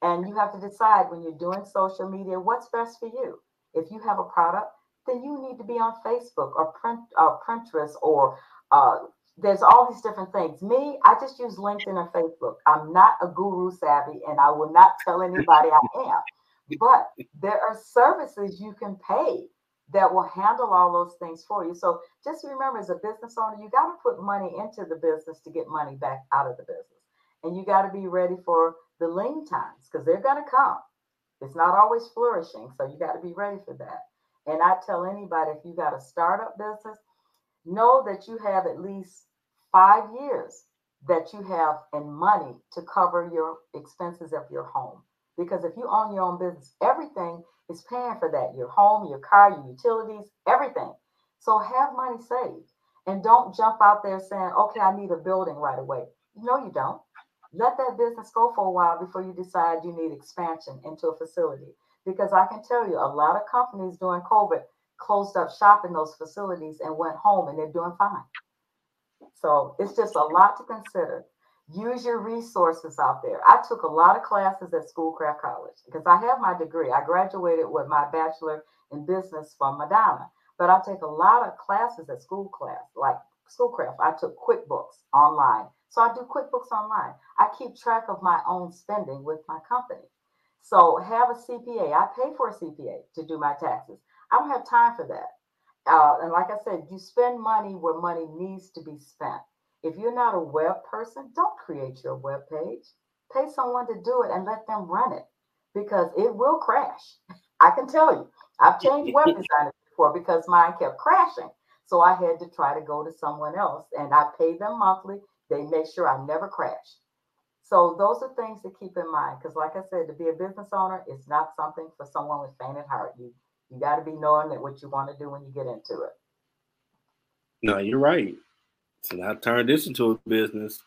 And 0.03 0.29
you 0.29 0.37
have 0.37 0.53
to 0.53 0.61
decide 0.61 1.11
when 1.11 1.23
you're 1.23 1.39
doing 1.39 1.65
social 1.65 2.09
media 2.09 2.39
what's 2.39 2.69
best 2.71 2.99
for 3.01 3.09
you. 3.09 3.41
If 3.75 3.91
you 3.91 4.01
have 4.01 4.19
a 4.19 4.25
product, 4.25 4.73
then 5.07 5.23
you 5.25 5.43
need 5.43 5.59
to 5.59 5.65
be 5.65 5.75
on 5.75 5.95
Facebook 6.05 6.55
or 6.57 6.73
print 6.81 7.01
or 7.19 7.41
Pinterest 7.49 7.95
or 8.03 8.39
uh, 8.73 8.99
there's 9.39 9.63
all 9.63 9.91
these 9.93 10.03
different 10.03 10.33
things. 10.33 10.63
Me, 10.63 10.99
I 11.05 11.15
just 11.21 11.39
use 11.39 11.57
LinkedIn 11.57 11.99
and 11.99 12.09
Facebook. 12.11 12.57
I'm 12.67 12.93
not 12.93 13.15
a 13.23 13.29
guru 13.29 13.71
savvy 13.73 14.21
and 14.29 14.41
I 14.41 14.51
will 14.51 14.73
not 14.73 14.93
tell 15.05 15.23
anybody 15.23 15.71
I 15.71 16.01
am. 16.01 16.23
But 16.81 17.09
there 17.41 17.61
are 17.61 17.79
services 17.85 18.61
you 18.61 18.75
can 18.79 18.97
pay 19.09 19.47
that 19.93 20.13
will 20.13 20.29
handle 20.29 20.73
all 20.73 20.93
those 20.93 21.17
things 21.19 21.45
for 21.47 21.65
you. 21.67 21.75
So 21.75 22.01
just 22.25 22.45
remember, 22.45 22.79
as 22.79 22.91
a 22.91 22.97
business 22.97 23.37
owner, 23.39 23.57
you 23.61 23.71
got 23.71 23.87
to 23.87 23.99
put 24.03 24.23
money 24.23 24.53
into 24.59 24.89
the 24.89 24.97
business 24.97 25.41
to 25.45 25.51
get 25.51 25.69
money 25.69 25.97
back 25.97 26.21
out 26.33 26.51
of 26.51 26.57
the 26.57 26.65
business. 26.65 26.87
And 27.43 27.57
you 27.57 27.65
got 27.65 27.83
to 27.83 27.93
be 27.93 28.07
ready 28.07 28.37
for 28.45 28.77
the 29.01 29.09
lean 29.09 29.47
times 29.47 29.89
because 29.91 30.07
they're 30.07 30.23
going 30.23 30.43
to 30.43 30.51
come. 30.51 30.79
It's 31.43 31.57
not 31.57 31.77
always 31.77 32.09
flourishing. 32.15 32.71
So 32.79 32.87
you 32.89 32.99
got 32.99 33.15
to 33.15 33.21
be 33.23 33.35
ready 33.35 33.59
for 33.65 33.75
that. 33.75 34.07
And 34.47 34.63
I 34.63 34.77
tell 34.87 35.05
anybody 35.05 35.53
if 35.53 35.65
you 35.65 35.75
got 35.75 35.95
a 35.97 36.01
startup 36.01 36.57
business, 36.59 36.99
know 37.65 38.05
that 38.07 38.29
you 38.29 38.39
have 38.39 38.67
at 38.67 38.81
least 38.81 39.25
five 39.73 40.05
years 40.21 40.65
that 41.09 41.33
you 41.33 41.43
have 41.43 41.77
in 41.95 42.11
money 42.13 42.57
to 42.73 42.83
cover 42.83 43.31
your 43.33 43.59
expenses 43.75 44.33
of 44.33 44.45
your 44.51 44.65
home. 44.65 45.03
Because 45.39 45.65
if 45.65 45.73
you 45.77 45.89
own 45.89 46.15
your 46.15 46.25
own 46.25 46.39
business, 46.39 46.75
everything 46.83 47.43
is 47.71 47.85
paying 47.89 48.17
for 48.19 48.31
that 48.31 48.57
your 48.57 48.69
home, 48.69 49.09
your 49.09 49.21
car, 49.21 49.51
your 49.51 49.67
utilities, 49.67 50.31
everything. 50.47 50.93
So 51.39 51.59
have 51.59 51.97
money 51.97 52.19
saved 52.19 52.71
and 53.07 53.23
don't 53.23 53.55
jump 53.55 53.81
out 53.83 54.03
there 54.03 54.21
saying, 54.21 54.53
okay, 54.59 54.81
I 54.81 54.97
need 54.97 55.11
a 55.11 55.17
building 55.17 55.57
right 55.57 55.79
away. 55.79 56.05
No, 56.37 56.59
you 56.59 56.71
don't. 56.73 57.01
Let 57.53 57.77
that 57.77 57.99
business 57.99 58.31
go 58.35 58.53
for 58.55 58.67
a 58.67 58.71
while 58.71 58.99
before 59.05 59.23
you 59.23 59.33
decide 59.33 59.85
you 59.85 59.93
need 59.93 60.15
expansion 60.15 60.81
into 60.85 61.09
a 61.09 61.17
facility. 61.17 61.73
Because 62.07 62.33
I 62.33 62.47
can 62.47 62.63
tell 62.63 62.89
you, 62.89 62.97
a 62.97 63.13
lot 63.13 63.37
of 63.37 63.43
companies 63.51 63.99
during 63.99 64.23
COVID 64.23 64.63
closed 64.99 65.37
up 65.37 65.51
shop 65.59 65.83
in 65.85 65.93
those 65.93 66.15
facilities 66.17 66.81
and 66.81 66.97
went 66.97 67.17
home 67.17 67.49
and 67.49 67.59
they're 67.59 67.73
doing 67.73 67.93
fine. 67.99 68.25
So 69.35 69.77
it's 69.79 69.97
just 69.97 70.15
a 70.15 70.25
lot 70.25 70.57
to 70.59 70.65
consider. 70.65 71.25
Use 71.69 72.05
your 72.05 72.19
resources 72.19 72.99
out 72.99 73.23
there. 73.23 73.41
I 73.47 73.63
took 73.67 73.83
a 73.83 73.91
lot 73.91 74.17
of 74.17 74.23
classes 74.23 74.75
at 74.75 74.89
Schoolcraft 74.89 75.41
College 75.41 75.77
because 75.87 76.07
I 76.07 76.17
have 76.17 76.41
my 76.41 76.57
degree. 76.59 76.91
I 76.91 77.05
graduated 77.05 77.67
with 77.69 77.87
my 77.87 78.11
bachelor 78.11 78.65
in 78.91 79.07
business 79.07 79.55
from 79.57 79.79
Madonna, 79.79 80.29
but 80.59 80.71
I 80.71 80.81
take 80.85 81.03
a 81.03 81.07
lot 81.07 81.47
of 81.47 81.57
classes 81.59 82.11
at 82.11 82.23
school 82.23 82.49
class, 82.49 82.83
like 82.97 83.17
Schoolcraft. 83.49 83.99
I 84.01 84.13
took 84.19 84.37
QuickBooks 84.39 85.05
online. 85.15 85.67
So 85.89 86.03
I 86.03 86.13
do 86.15 86.23
QuickBooks 86.23 86.73
online. 86.73 87.15
I 87.39 87.49
keep 87.57 87.77
track 87.77 88.05
of 88.09 88.23
my 88.23 88.41
own 88.47 88.73
spending 88.73 89.25
with 89.25 89.41
my 89.49 89.59
company. 89.69 90.09
So 90.63 90.99
have 90.99 91.31
a 91.31 91.35
CPA. 91.35 91.93
I 91.93 92.07
pay 92.17 92.35
for 92.37 92.49
a 92.49 92.55
CPA 92.55 93.03
to 93.15 93.27
do 93.27 93.39
my 93.39 93.55
taxes. 93.61 93.99
I 94.31 94.39
don't 94.39 94.51
have 94.51 94.69
time 94.69 94.97
for 94.97 95.07
that. 95.07 95.91
Uh, 95.91 96.17
and 96.23 96.33
like 96.33 96.51
I 96.51 96.57
said, 96.65 96.87
you 96.91 96.99
spend 96.99 97.41
money 97.41 97.75
where 97.75 98.01
money 98.01 98.27
needs 98.39 98.71
to 98.71 98.81
be 98.83 98.99
spent. 98.99 99.43
If 99.83 99.97
you're 99.97 100.15
not 100.15 100.35
a 100.35 100.41
web 100.41 100.85
person, 100.89 101.31
don't 101.35 101.59
create 101.59 102.03
your 102.05 102.17
web 102.17 102.43
page. 102.51 102.85
Pay 103.33 103.49
someone 103.55 103.87
to 103.89 103.95
do 104.05 104.23
it 104.23 104.31
and 104.33 104.45
let 104.45 104.67
them 104.67 104.87
run 104.87 105.13
it 105.13 105.25
because 105.75 106.11
it 106.17 106.35
will 106.35 106.59
crash. 106.59 107.17
I 107.61 107.71
can 107.71 107.87
tell 107.87 108.13
you. 108.13 108.29
I've 108.61 108.81
changed 108.81 109.13
web 109.15 109.27
designers 109.37 109.75
before 109.91 110.13
because 110.13 110.45
mine 110.49 110.75
kept 110.79 110.99
crashing. 110.99 111.51
So 111.87 112.01
I 112.01 112.15
had 112.15 112.39
to 112.41 112.49
try 112.55 112.79
to 112.79 112.85
go 112.85 113.05
to 113.05 113.13
someone 113.13 113.59
else 113.59 113.87
and 113.99 114.13
I 114.15 114.27
pay 114.39 114.57
them 114.57 114.79
monthly. 114.79 115.19
They 115.51 115.63
make 115.63 115.87
sure 115.93 116.09
I 116.09 116.25
never 116.25 116.49
crash. 116.49 116.97
So 117.63 117.97
those 117.99 118.23
are 118.23 118.35
things 118.35 118.61
to 118.63 118.73
keep 118.79 118.97
in 118.97 119.11
mind 119.11 119.39
because, 119.41 119.57
like 119.57 119.77
I 119.77 119.83
said, 119.89 120.07
to 120.09 120.13
be 120.13 120.29
a 120.29 120.33
business 120.33 120.69
owner 120.73 121.03
is 121.09 121.27
not 121.29 121.51
something 121.57 121.89
for 121.97 122.07
someone 122.07 122.41
with 122.41 122.51
faint 122.61 122.77
at 122.77 122.87
heart. 122.87 123.13
You 123.19 123.33
you 123.71 123.81
got 123.81 123.97
to 123.97 124.05
be 124.05 124.13
knowing 124.13 124.51
that 124.51 124.61
what 124.61 124.83
you 124.83 124.91
want 124.91 125.11
to 125.11 125.17
do 125.17 125.31
when 125.31 125.43
you 125.43 125.51
get 125.51 125.67
into 125.67 126.03
it. 126.03 126.13
No, 127.63 127.79
you're 127.79 127.99
right. 127.99 128.35
So 129.03 129.17
now 129.17 129.35
turn 129.35 129.67
this 129.67 129.87
into 129.87 130.13
a 130.13 130.29
business. 130.29 130.83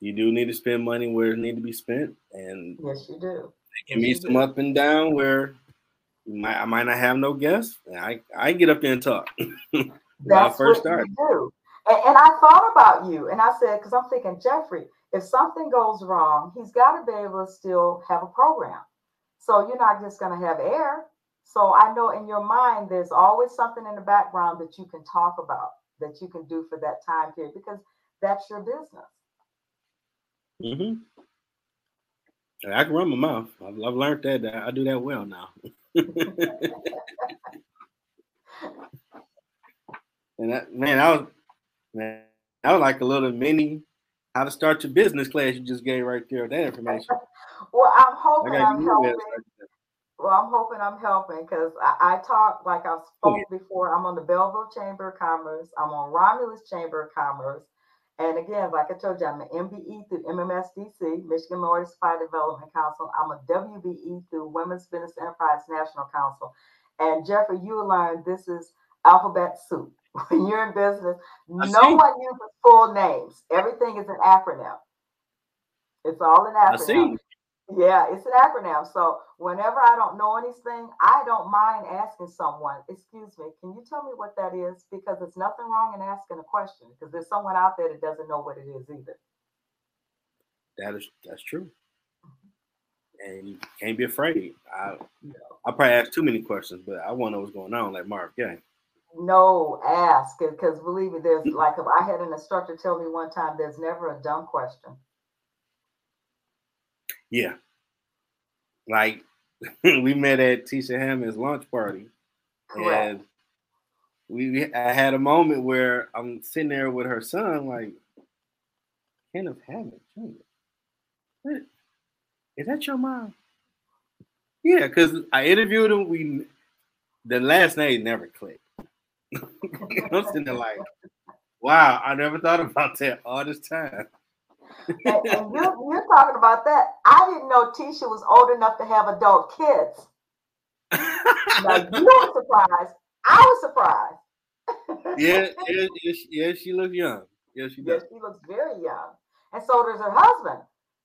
You 0.00 0.12
do 0.12 0.30
need 0.32 0.46
to 0.46 0.54
spend 0.54 0.84
money 0.84 1.08
where 1.08 1.32
it 1.32 1.38
need 1.38 1.56
to 1.56 1.62
be 1.62 1.72
spent, 1.72 2.14
and 2.32 2.78
yes, 2.82 3.06
you 3.08 3.18
do. 3.18 3.52
Give 3.88 3.98
me 3.98 4.14
some 4.14 4.32
do. 4.32 4.38
up 4.38 4.58
and 4.58 4.74
down 4.74 5.14
where 5.14 5.54
might, 6.26 6.60
I 6.60 6.64
might 6.64 6.86
not 6.86 6.98
have 6.98 7.16
no 7.16 7.32
guests. 7.32 7.78
I 7.98 8.20
I 8.36 8.52
get 8.52 8.68
up 8.68 8.80
there 8.80 8.92
and 8.92 9.02
talk. 9.02 9.28
That's 10.20 10.56
first 10.56 10.82
started. 10.82 11.08
you 11.08 11.28
do. 11.28 11.52
And, 11.86 11.98
and 12.06 12.16
I 12.16 12.28
thought 12.40 12.70
about 12.72 13.10
you, 13.10 13.28
and 13.30 13.40
I 13.40 13.50
said, 13.60 13.78
because 13.78 13.92
I'm 13.92 14.08
thinking, 14.08 14.40
Jeffrey, 14.42 14.86
if 15.12 15.22
something 15.22 15.70
goes 15.70 16.02
wrong, 16.02 16.52
he's 16.56 16.72
got 16.72 16.98
to 16.98 17.06
be 17.06 17.12
able 17.12 17.44
to 17.44 17.50
still 17.50 18.02
have 18.08 18.22
a 18.22 18.26
program. 18.26 18.80
So 19.38 19.68
you're 19.68 19.78
not 19.78 20.00
just 20.00 20.18
going 20.18 20.38
to 20.38 20.46
have 20.46 20.58
air. 20.60 21.04
So 21.44 21.74
I 21.74 21.94
know 21.94 22.10
in 22.10 22.26
your 22.26 22.42
mind, 22.42 22.88
there's 22.88 23.12
always 23.12 23.52
something 23.52 23.84
in 23.86 23.94
the 23.94 24.00
background 24.00 24.60
that 24.60 24.78
you 24.78 24.86
can 24.86 25.04
talk 25.04 25.36
about, 25.38 25.70
that 26.00 26.18
you 26.20 26.28
can 26.28 26.44
do 26.44 26.66
for 26.68 26.78
that 26.78 27.04
time 27.06 27.32
period, 27.32 27.54
because 27.54 27.78
that's 28.20 28.44
your 28.50 28.60
business. 28.60 29.04
Mm-hmm. 30.62 30.94
I 32.72 32.84
can 32.84 32.92
run 32.92 33.10
my 33.10 33.16
mouth. 33.16 33.48
I've, 33.60 33.74
I've 33.74 33.94
learned 33.94 34.22
that, 34.22 34.44
I 34.46 34.70
do 34.70 34.84
that 34.84 35.00
well 35.00 35.26
now. 35.26 35.50
and 40.38 40.52
that, 40.52 40.74
man, 40.74 40.98
I 40.98 41.10
was 41.10 41.26
man, 41.92 42.22
I 42.62 42.72
was 42.72 42.80
like 42.80 43.00
a 43.00 43.04
little 43.04 43.32
mini 43.32 43.82
how 44.34 44.44
to 44.44 44.50
start 44.50 44.82
your 44.82 44.92
business 44.92 45.28
class 45.28 45.54
you 45.54 45.60
just 45.60 45.84
gave 45.84 46.04
right 46.04 46.24
there. 46.28 46.48
That 46.48 46.64
information. 46.66 47.06
well, 47.72 47.92
I'm 47.96 48.14
hoping 48.16 48.54
I'm 48.54 48.84
helping. 48.84 49.14
Well, 50.18 50.32
I'm 50.32 50.50
hoping 50.50 50.78
I'm 50.80 51.00
helping 51.00 51.42
because 51.42 51.72
I, 51.82 52.14
I, 52.14 52.26
talk 52.26 52.62
like 52.64 52.86
I 52.86 52.98
spoke 53.02 53.34
oh, 53.34 53.36
yeah. 53.36 53.58
before. 53.58 53.94
I'm 53.94 54.06
on 54.06 54.14
the 54.14 54.22
Belleville 54.22 54.70
Chamber 54.74 55.10
of 55.10 55.18
Commerce. 55.18 55.68
I'm 55.76 55.90
on 55.90 56.12
Romulus 56.12 56.68
Chamber 56.70 57.02
of 57.02 57.14
Commerce. 57.14 57.64
And 58.20 58.38
again, 58.38 58.70
like 58.70 58.86
I 58.90 58.94
told 58.94 59.20
you, 59.20 59.26
I'm 59.26 59.40
an 59.40 59.48
MBE 59.52 60.08
through 60.08 60.22
MMSDC, 60.22 61.26
Michigan 61.26 61.58
Minority 61.58 61.90
Supply 61.90 62.16
Development 62.22 62.72
Council. 62.72 63.10
I'm 63.18 63.32
a 63.32 63.40
WBE 63.50 64.30
through 64.30 64.54
Women's 64.54 64.86
Business 64.86 65.14
Enterprise 65.20 65.62
National 65.68 66.08
Council. 66.14 66.54
And 67.00 67.26
Jeffrey, 67.26 67.58
you 67.58 67.74
will 67.74 67.88
learn 67.88 68.22
this 68.24 68.46
is 68.46 68.72
alphabet 69.04 69.56
soup. 69.68 69.92
When 70.28 70.46
you're 70.46 70.64
in 70.64 70.74
business, 70.74 71.16
no 71.48 71.94
one 71.96 72.20
uses 72.20 72.54
full 72.62 72.94
names. 72.94 73.42
Everything 73.50 73.96
is 73.98 74.08
an 74.08 74.18
acronym. 74.24 74.78
It's 76.04 76.20
all 76.20 76.46
an 76.46 76.54
acronym. 76.54 77.16
Yeah, 77.72 78.06
it's 78.12 78.26
an 78.26 78.32
acronym. 78.36 78.86
So 78.92 79.20
whenever 79.38 79.80
I 79.80 79.96
don't 79.96 80.18
know 80.18 80.36
anything, 80.36 80.90
I 81.00 81.22
don't 81.24 81.50
mind 81.50 81.86
asking 81.86 82.28
someone, 82.28 82.76
excuse 82.90 83.38
me, 83.38 83.46
can 83.60 83.72
you 83.72 83.82
tell 83.88 84.04
me 84.04 84.12
what 84.14 84.36
that 84.36 84.54
is? 84.54 84.84
Because 84.90 85.18
there's 85.18 85.36
nothing 85.36 85.64
wrong 85.64 85.94
in 85.94 86.02
asking 86.02 86.38
a 86.38 86.42
question 86.42 86.88
because 86.92 87.10
there's 87.10 87.28
someone 87.28 87.56
out 87.56 87.76
there 87.78 87.88
that 87.88 88.02
doesn't 88.02 88.28
know 88.28 88.42
what 88.42 88.58
it 88.58 88.68
is 88.68 88.84
either. 88.90 89.16
That 90.76 90.94
is 90.94 91.08
that's 91.24 91.42
true. 91.42 91.70
Mm-hmm. 92.24 93.30
And 93.30 93.48
you 93.48 93.58
can't 93.80 93.96
be 93.96 94.04
afraid. 94.04 94.52
I 94.74 94.96
I 95.66 95.70
probably 95.70 95.94
ask 95.94 96.12
too 96.12 96.22
many 96.22 96.42
questions, 96.42 96.82
but 96.86 96.98
I 96.98 97.12
want 97.12 97.32
to 97.32 97.36
know 97.36 97.40
what's 97.40 97.54
going 97.54 97.72
on, 97.72 97.94
like 97.94 98.06
Mark. 98.06 98.32
Yeah. 98.36 98.56
No, 99.16 99.80
ask 99.86 100.38
because 100.38 100.80
believe 100.80 101.12
me, 101.12 101.20
there's 101.22 101.46
like 101.46 101.74
if 101.78 101.86
I 101.98 102.04
had 102.04 102.20
an 102.20 102.32
instructor 102.32 102.76
tell 102.76 102.98
me 102.98 103.08
one 103.08 103.30
time, 103.30 103.54
there's 103.56 103.78
never 103.78 104.18
a 104.18 104.22
dumb 104.22 104.46
question. 104.46 104.96
Yeah. 107.34 107.54
Like 108.88 109.24
we 109.82 110.14
met 110.14 110.38
at 110.38 110.66
Tisha 110.66 110.96
Hammond's 110.96 111.36
lunch 111.36 111.68
party. 111.68 112.06
Correct. 112.70 113.10
And 113.10 113.24
we 114.28 114.72
I 114.72 114.92
had 114.92 115.14
a 115.14 115.18
moment 115.18 115.64
where 115.64 116.10
I'm 116.14 116.42
sitting 116.42 116.68
there 116.68 116.92
with 116.92 117.06
her 117.06 117.20
son, 117.20 117.66
like, 117.66 117.90
Kenneth 119.34 119.58
Hammond 119.66 120.00
Jr. 120.16 121.50
Is 122.56 122.66
that 122.68 122.86
your 122.86 122.98
mom? 122.98 123.34
Yeah, 124.62 124.86
because 124.86 125.24
I 125.32 125.46
interviewed 125.46 125.90
him. 125.90 126.08
We 126.08 126.46
the 127.24 127.40
last 127.40 127.76
name 127.76 128.04
never 128.04 128.28
clicked. 128.28 128.60
I'm 129.34 130.24
sitting 130.26 130.44
there 130.44 130.54
like, 130.54 130.78
wow, 131.60 132.00
I 132.04 132.14
never 132.14 132.38
thought 132.38 132.60
about 132.60 132.96
that 133.00 133.22
all 133.24 133.44
this 133.44 133.58
time 133.58 134.06
and, 134.88 134.98
and 135.26 135.54
you're, 135.54 135.76
you're, 135.90 136.06
talking 136.08 136.36
about 136.36 136.64
that. 136.64 136.86
I 137.04 137.30
didn't 137.30 137.48
know 137.48 137.70
Tisha 137.72 138.08
was 138.08 138.24
old 138.28 138.50
enough 138.56 138.78
to 138.78 138.84
have 138.84 139.08
adult 139.08 139.56
kids. 139.56 140.06
now, 141.62 141.76
you 141.76 142.04
were 142.04 142.32
surprised. 142.32 142.94
I 143.26 143.40
was 143.40 143.60
surprised. 143.62 145.18
yeah, 145.18 145.48
yeah, 145.68 145.86
yeah, 146.02 146.12
she, 146.12 146.26
yeah, 146.30 146.52
she 146.54 146.72
looks 146.72 146.94
young. 146.94 147.22
Yeah, 147.54 147.68
she 147.68 147.82
does. 147.82 148.02
Yeah, 148.02 148.08
she 148.16 148.20
looks 148.20 148.38
very 148.46 148.82
young. 148.82 149.10
And 149.52 149.62
so 149.66 149.84
does 149.84 150.00
her 150.00 150.10
husband. 150.12 150.60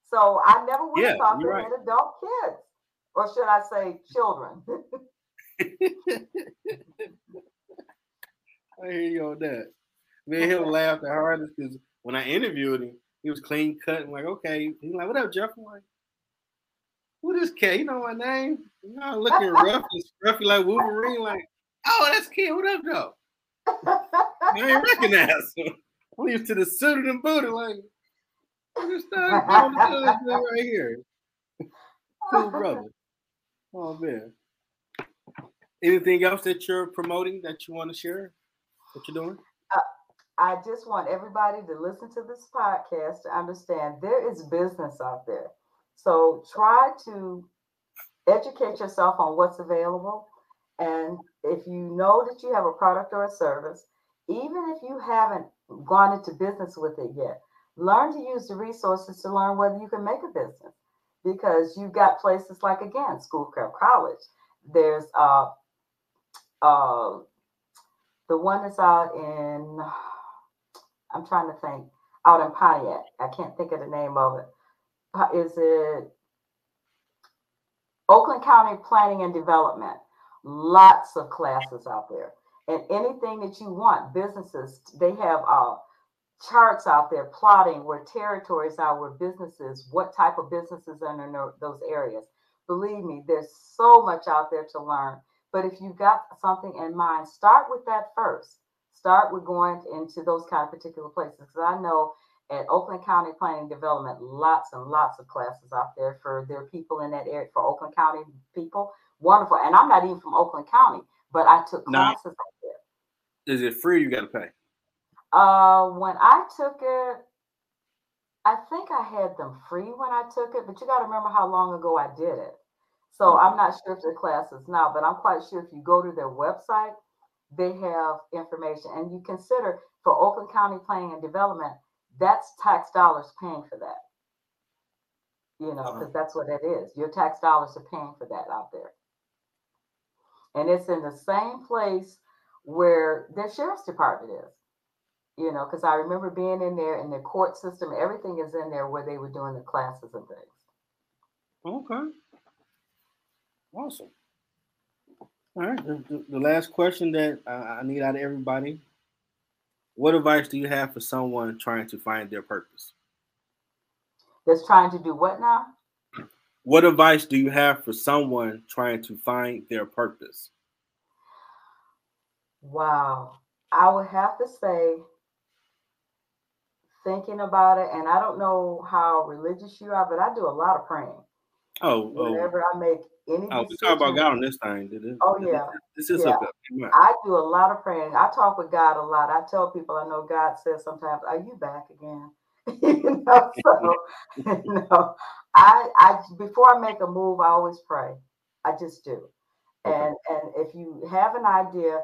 So 0.09 0.41
I 0.43 0.65
never 0.65 0.87
would 0.87 1.03
have 1.03 1.15
yeah, 1.15 1.17
thought 1.17 1.39
they 1.39 1.45
right. 1.45 1.63
had 1.63 1.81
adult 1.81 2.15
kids. 2.21 2.57
Or 3.15 3.31
should 3.33 3.47
I 3.47 3.61
say 3.71 3.99
children? 4.11 4.63
I 8.81 8.91
hear 8.91 9.01
you 9.01 9.25
on 9.27 9.39
that. 9.39 9.71
Man, 10.25 10.49
he'll 10.49 10.69
laugh 10.69 11.01
the 11.01 11.09
hardest 11.09 11.53
because 11.57 11.77
when 12.01 12.15
I 12.15 12.23
interviewed 12.23 12.81
him, 12.81 12.97
he 13.23 13.29
was 13.29 13.39
clean 13.39 13.79
cut. 13.83 14.01
I'm 14.01 14.11
like, 14.11 14.25
okay. 14.25 14.73
He's 14.81 14.93
like, 14.93 15.07
what 15.07 15.17
up, 15.17 15.31
Jeff? 15.31 15.51
I'm 15.57 15.63
like, 15.63 15.81
who 17.21 17.39
this 17.39 17.51
cat? 17.51 17.79
You 17.79 17.85
know 17.85 18.01
my 18.01 18.13
name? 18.13 18.59
You 18.83 18.95
know, 18.95 19.19
looking 19.19 19.49
rough 19.49 19.85
and 19.91 20.03
scruffy 20.03 20.45
like 20.45 20.65
Wolverine. 20.65 21.21
Like, 21.21 21.45
oh, 21.87 22.09
that's 22.13 22.27
kid. 22.27 22.51
What 22.51 22.67
up, 22.67 22.81
though? 22.85 23.13
I 24.41 24.57
ain't 24.57 24.83
recognize 24.83 25.53
him. 25.55 25.75
I'm 26.17 26.27
used 26.27 26.47
to 26.47 26.55
the 26.55 26.65
suited 26.65 27.05
and 27.05 27.21
booted. 27.21 27.51
Like, 27.51 27.75
this 28.87 29.03
stuff 29.03 29.43
right 29.47 30.63
here. 30.63 30.99
Cool 32.31 32.49
brother. 32.49 32.91
Oh 33.73 33.97
man. 33.97 34.31
Anything 35.83 36.23
else 36.23 36.41
that 36.43 36.67
you're 36.67 36.87
promoting 36.87 37.41
that 37.43 37.67
you 37.67 37.73
want 37.73 37.91
to 37.91 37.97
share? 37.97 38.33
What 38.93 39.07
you're 39.07 39.23
doing? 39.23 39.37
I 40.39 40.55
just 40.65 40.87
want 40.87 41.09
everybody 41.09 41.59
to 41.67 41.81
listen 41.81 42.09
to 42.15 42.23
this 42.27 42.47
podcast 42.53 43.23
to 43.23 43.37
understand 43.37 43.95
there 44.01 44.31
is 44.31 44.43
business 44.43 44.99
out 45.03 45.25
there. 45.27 45.47
So 45.97 46.43
try 46.53 46.91
to 47.05 47.47
educate 48.27 48.79
yourself 48.79 49.15
on 49.19 49.35
what's 49.35 49.59
available. 49.59 50.29
And 50.79 51.19
if 51.43 51.67
you 51.67 51.93
know 51.97 52.25
that 52.29 52.41
you 52.41 52.53
have 52.53 52.65
a 52.65 52.71
product 52.71 53.11
or 53.13 53.25
a 53.25 53.31
service, 53.31 53.85
even 54.29 54.73
if 54.75 54.81
you 54.81 54.99
haven't 54.99 55.47
gone 55.85 56.17
into 56.17 56.31
business 56.31 56.77
with 56.77 56.97
it 56.99 57.11
yet, 57.15 57.41
learn 57.75 58.13
to 58.13 58.19
use 58.19 58.47
the 58.47 58.55
resources 58.55 59.21
to 59.21 59.33
learn 59.33 59.57
whether 59.57 59.77
you 59.77 59.89
can 59.89 60.03
make 60.03 60.19
a 60.23 60.27
business 60.27 60.73
because 61.23 61.75
you've 61.77 61.93
got 61.93 62.19
places 62.19 62.61
like 62.63 62.81
again 62.81 63.19
schoolcraft 63.19 63.73
college 63.75 64.19
there's 64.73 65.05
uh 65.17 65.49
uh 66.61 67.19
the 68.27 68.37
one 68.37 68.63
that's 68.63 68.79
out 68.79 69.11
in 69.15 69.79
i'm 71.13 71.25
trying 71.25 71.47
to 71.47 71.59
think 71.61 71.85
out 72.25 72.45
in 72.45 72.51
pontiac 72.51 73.05
i 73.19 73.27
can't 73.35 73.55
think 73.57 73.71
of 73.71 73.79
the 73.79 73.87
name 73.87 74.17
of 74.17 74.39
it 74.39 74.45
is 75.35 75.53
it 75.57 76.09
oakland 78.09 78.43
county 78.43 78.77
planning 78.87 79.23
and 79.23 79.33
development 79.33 79.97
lots 80.43 81.15
of 81.17 81.29
classes 81.29 81.87
out 81.87 82.07
there 82.09 82.31
and 82.67 82.83
anything 82.89 83.39
that 83.39 83.59
you 83.59 83.69
want 83.73 84.13
businesses 84.13 84.81
they 84.99 85.11
have 85.11 85.41
uh 85.47 85.75
charts 86.47 86.87
out 86.87 87.09
there 87.11 87.25
plotting 87.25 87.83
where 87.83 88.03
territories 88.05 88.75
are, 88.79 88.99
where 88.99 89.11
businesses, 89.11 89.87
what 89.91 90.15
type 90.15 90.37
of 90.37 90.49
businesses 90.49 91.01
are 91.01 91.23
in 91.25 91.33
those 91.59 91.81
areas. 91.89 92.25
Believe 92.67 93.03
me, 93.03 93.23
there's 93.27 93.49
so 93.75 94.03
much 94.03 94.27
out 94.27 94.51
there 94.51 94.65
to 94.71 94.83
learn. 94.83 95.17
But 95.51 95.65
if 95.65 95.81
you've 95.81 95.97
got 95.97 96.21
something 96.39 96.73
in 96.77 96.95
mind, 96.95 97.27
start 97.27 97.65
with 97.69 97.83
that 97.85 98.11
first. 98.15 98.58
Start 98.93 99.33
with 99.33 99.45
going 99.45 99.81
into 99.93 100.23
those 100.23 100.43
kind 100.49 100.63
of 100.63 100.71
particular 100.71 101.09
places. 101.09 101.39
Because 101.39 101.63
I 101.65 101.81
know 101.81 102.13
at 102.51 102.65
Oakland 102.69 103.05
County 103.05 103.31
Planning 103.37 103.69
Development, 103.69 104.21
lots 104.21 104.69
and 104.73 104.83
lots 104.85 105.19
of 105.19 105.27
classes 105.27 105.71
out 105.73 105.95
there 105.95 106.19
for 106.21 106.45
their 106.49 106.65
people 106.65 107.01
in 107.01 107.11
that 107.11 107.27
area, 107.27 107.47
for 107.53 107.61
Oakland 107.61 107.95
County 107.95 108.21
people. 108.55 108.91
Wonderful. 109.19 109.57
And 109.63 109.75
I'm 109.75 109.89
not 109.89 110.03
even 110.03 110.19
from 110.19 110.33
Oakland 110.33 110.67
County, 110.71 111.03
but 111.31 111.47
I 111.47 111.63
took 111.69 111.85
classes 111.85 112.25
out 112.25 112.35
there. 112.63 113.55
Is 113.55 113.61
it 113.61 113.75
free? 113.75 114.01
You 114.01 114.09
got 114.09 114.21
to 114.21 114.27
pay. 114.27 114.47
Uh, 115.31 115.89
when 115.89 116.15
I 116.19 116.45
took 116.57 116.79
it, 116.81 117.17
I 118.45 118.55
think 118.69 118.89
I 118.89 119.03
had 119.03 119.37
them 119.37 119.59
free 119.69 119.83
when 119.83 120.09
I 120.09 120.23
took 120.33 120.55
it, 120.55 120.65
but 120.65 120.79
you 120.81 120.87
got 120.87 120.99
to 120.99 121.05
remember 121.05 121.29
how 121.29 121.45
long 121.47 121.73
ago 121.73 121.97
I 121.97 122.09
did 122.17 122.39
it. 122.39 122.55
So 123.11 123.37
I'm 123.37 123.57
not 123.57 123.75
sure 123.83 123.95
if 123.95 124.01
the 124.01 124.13
classes 124.17 124.67
now, 124.67 124.91
but 124.93 125.03
I'm 125.03 125.15
quite 125.15 125.41
sure 125.49 125.61
if 125.61 125.73
you 125.73 125.83
go 125.83 126.01
to 126.01 126.11
their 126.11 126.29
website, 126.29 126.93
they 127.57 127.73
have 127.73 128.17
information. 128.33 128.91
And 128.95 129.11
you 129.11 129.21
consider 129.25 129.79
for 130.03 130.15
Oakland 130.15 130.49
County 130.51 130.77
Planning 130.85 131.13
and 131.13 131.21
Development, 131.21 131.73
that's 132.19 132.53
tax 132.61 132.91
dollars 132.91 133.31
paying 133.39 133.63
for 133.69 133.77
that. 133.79 134.03
You 135.59 135.75
know, 135.75 135.83
because 135.83 136.09
uh-huh. 136.09 136.11
that's 136.13 136.35
what 136.35 136.47
it 136.47 136.65
is. 136.65 136.91
Your 136.95 137.09
tax 137.09 137.39
dollars 137.39 137.71
are 137.75 137.85
paying 137.91 138.13
for 138.17 138.27
that 138.27 138.51
out 138.51 138.71
there. 138.71 138.91
And 140.55 140.69
it's 140.69 140.89
in 140.89 141.01
the 141.01 141.11
same 141.11 141.65
place 141.67 142.17
where 142.63 143.27
the 143.35 143.51
sheriff's 143.53 143.83
department 143.83 144.39
is 144.43 144.51
you 145.39 145.53
know, 145.53 145.65
because 145.65 145.85
I 145.85 145.95
remember 145.95 146.29
being 146.29 146.61
in 146.61 146.75
there 146.75 146.99
in 146.99 147.09
the 147.09 147.19
court 147.19 147.55
system, 147.57 147.93
everything 147.97 148.43
is 148.45 148.53
in 148.53 148.69
there 148.69 148.87
where 148.89 149.05
they 149.05 149.17
were 149.17 149.29
doing 149.29 149.53
the 149.53 149.61
classes 149.61 150.13
and 150.13 150.27
things. 150.27 150.51
Okay. 151.65 152.11
Awesome. 153.73 154.09
All 155.55 155.63
right. 155.63 155.85
The, 155.85 156.23
the 156.29 156.39
last 156.39 156.71
question 156.71 157.11
that 157.13 157.39
I 157.47 157.81
need 157.83 158.01
out 158.01 158.15
of 158.15 158.21
everybody 158.21 158.81
What 159.95 160.15
advice 160.15 160.47
do 160.47 160.57
you 160.57 160.67
have 160.67 160.93
for 160.93 161.01
someone 161.01 161.59
trying 161.59 161.87
to 161.87 161.97
find 161.97 162.29
their 162.29 162.41
purpose? 162.41 162.93
That's 164.47 164.65
trying 164.65 164.91
to 164.91 164.99
do 164.99 165.13
what 165.13 165.39
now? 165.41 165.65
What 166.63 166.85
advice 166.85 167.25
do 167.25 167.37
you 167.37 167.49
have 167.49 167.83
for 167.83 167.93
someone 167.93 168.63
trying 168.69 169.01
to 169.03 169.17
find 169.17 169.63
their 169.69 169.85
purpose? 169.85 170.51
Wow. 172.61 173.33
I 173.71 173.89
would 173.89 174.07
have 174.07 174.37
to 174.39 174.47
say 174.47 174.95
thinking 177.05 177.41
about 177.41 177.77
it, 177.77 177.89
and 177.93 178.07
I 178.07 178.19
don't 178.19 178.39
know 178.39 178.85
how 178.89 179.25
religious 179.27 179.79
you 179.81 179.91
are, 179.91 180.07
but 180.09 180.19
I 180.19 180.33
do 180.35 180.47
a 180.47 180.51
lot 180.51 180.77
of 180.77 180.87
praying. 180.87 181.23
Oh, 181.81 182.13
oh. 182.17 182.31
whenever 182.31 182.63
oh. 182.63 182.71
I 182.73 182.79
make 182.79 182.99
any. 183.27 183.47
Oh, 183.51 183.65
we 183.67 183.77
talk 183.77 183.97
about 183.97 184.15
God 184.15 184.33
on 184.33 184.41
this 184.41 184.57
thing, 184.61 184.89
did 184.89 185.03
it? 185.03 185.17
Oh 185.21 185.37
yeah, 185.39 185.67
this 185.95 186.09
is 186.09 186.23
yeah. 186.25 186.35
I 186.93 187.13
do 187.25 187.35
a 187.35 187.37
lot 187.37 187.71
of 187.71 187.83
praying. 187.83 188.15
I 188.15 188.29
talk 188.33 188.57
with 188.57 188.71
God 188.71 188.97
a 188.97 189.05
lot. 189.05 189.29
I 189.29 189.41
tell 189.49 189.71
people 189.71 189.95
I 189.95 190.07
know 190.07 190.25
God 190.27 190.55
says 190.63 190.83
sometimes, 190.83 191.21
"Are 191.27 191.37
you 191.37 191.57
back 191.59 191.85
again?" 191.89 192.31
you 192.81 193.23
know, 193.25 193.51
so 193.65 193.95
you 194.65 194.73
know, 194.89 195.15
I 195.55 195.89
I 195.97 196.19
before 196.37 196.75
I 196.75 196.79
make 196.79 197.01
a 197.01 197.07
move, 197.07 197.39
I 197.39 197.47
always 197.47 197.79
pray. 197.87 198.11
I 198.65 198.73
just 198.79 199.03
do. 199.03 199.29
Okay. 199.85 199.95
And 199.95 200.15
and 200.29 200.67
if 200.67 200.75
you 200.75 201.07
have 201.09 201.35
an 201.35 201.45
idea, 201.45 202.01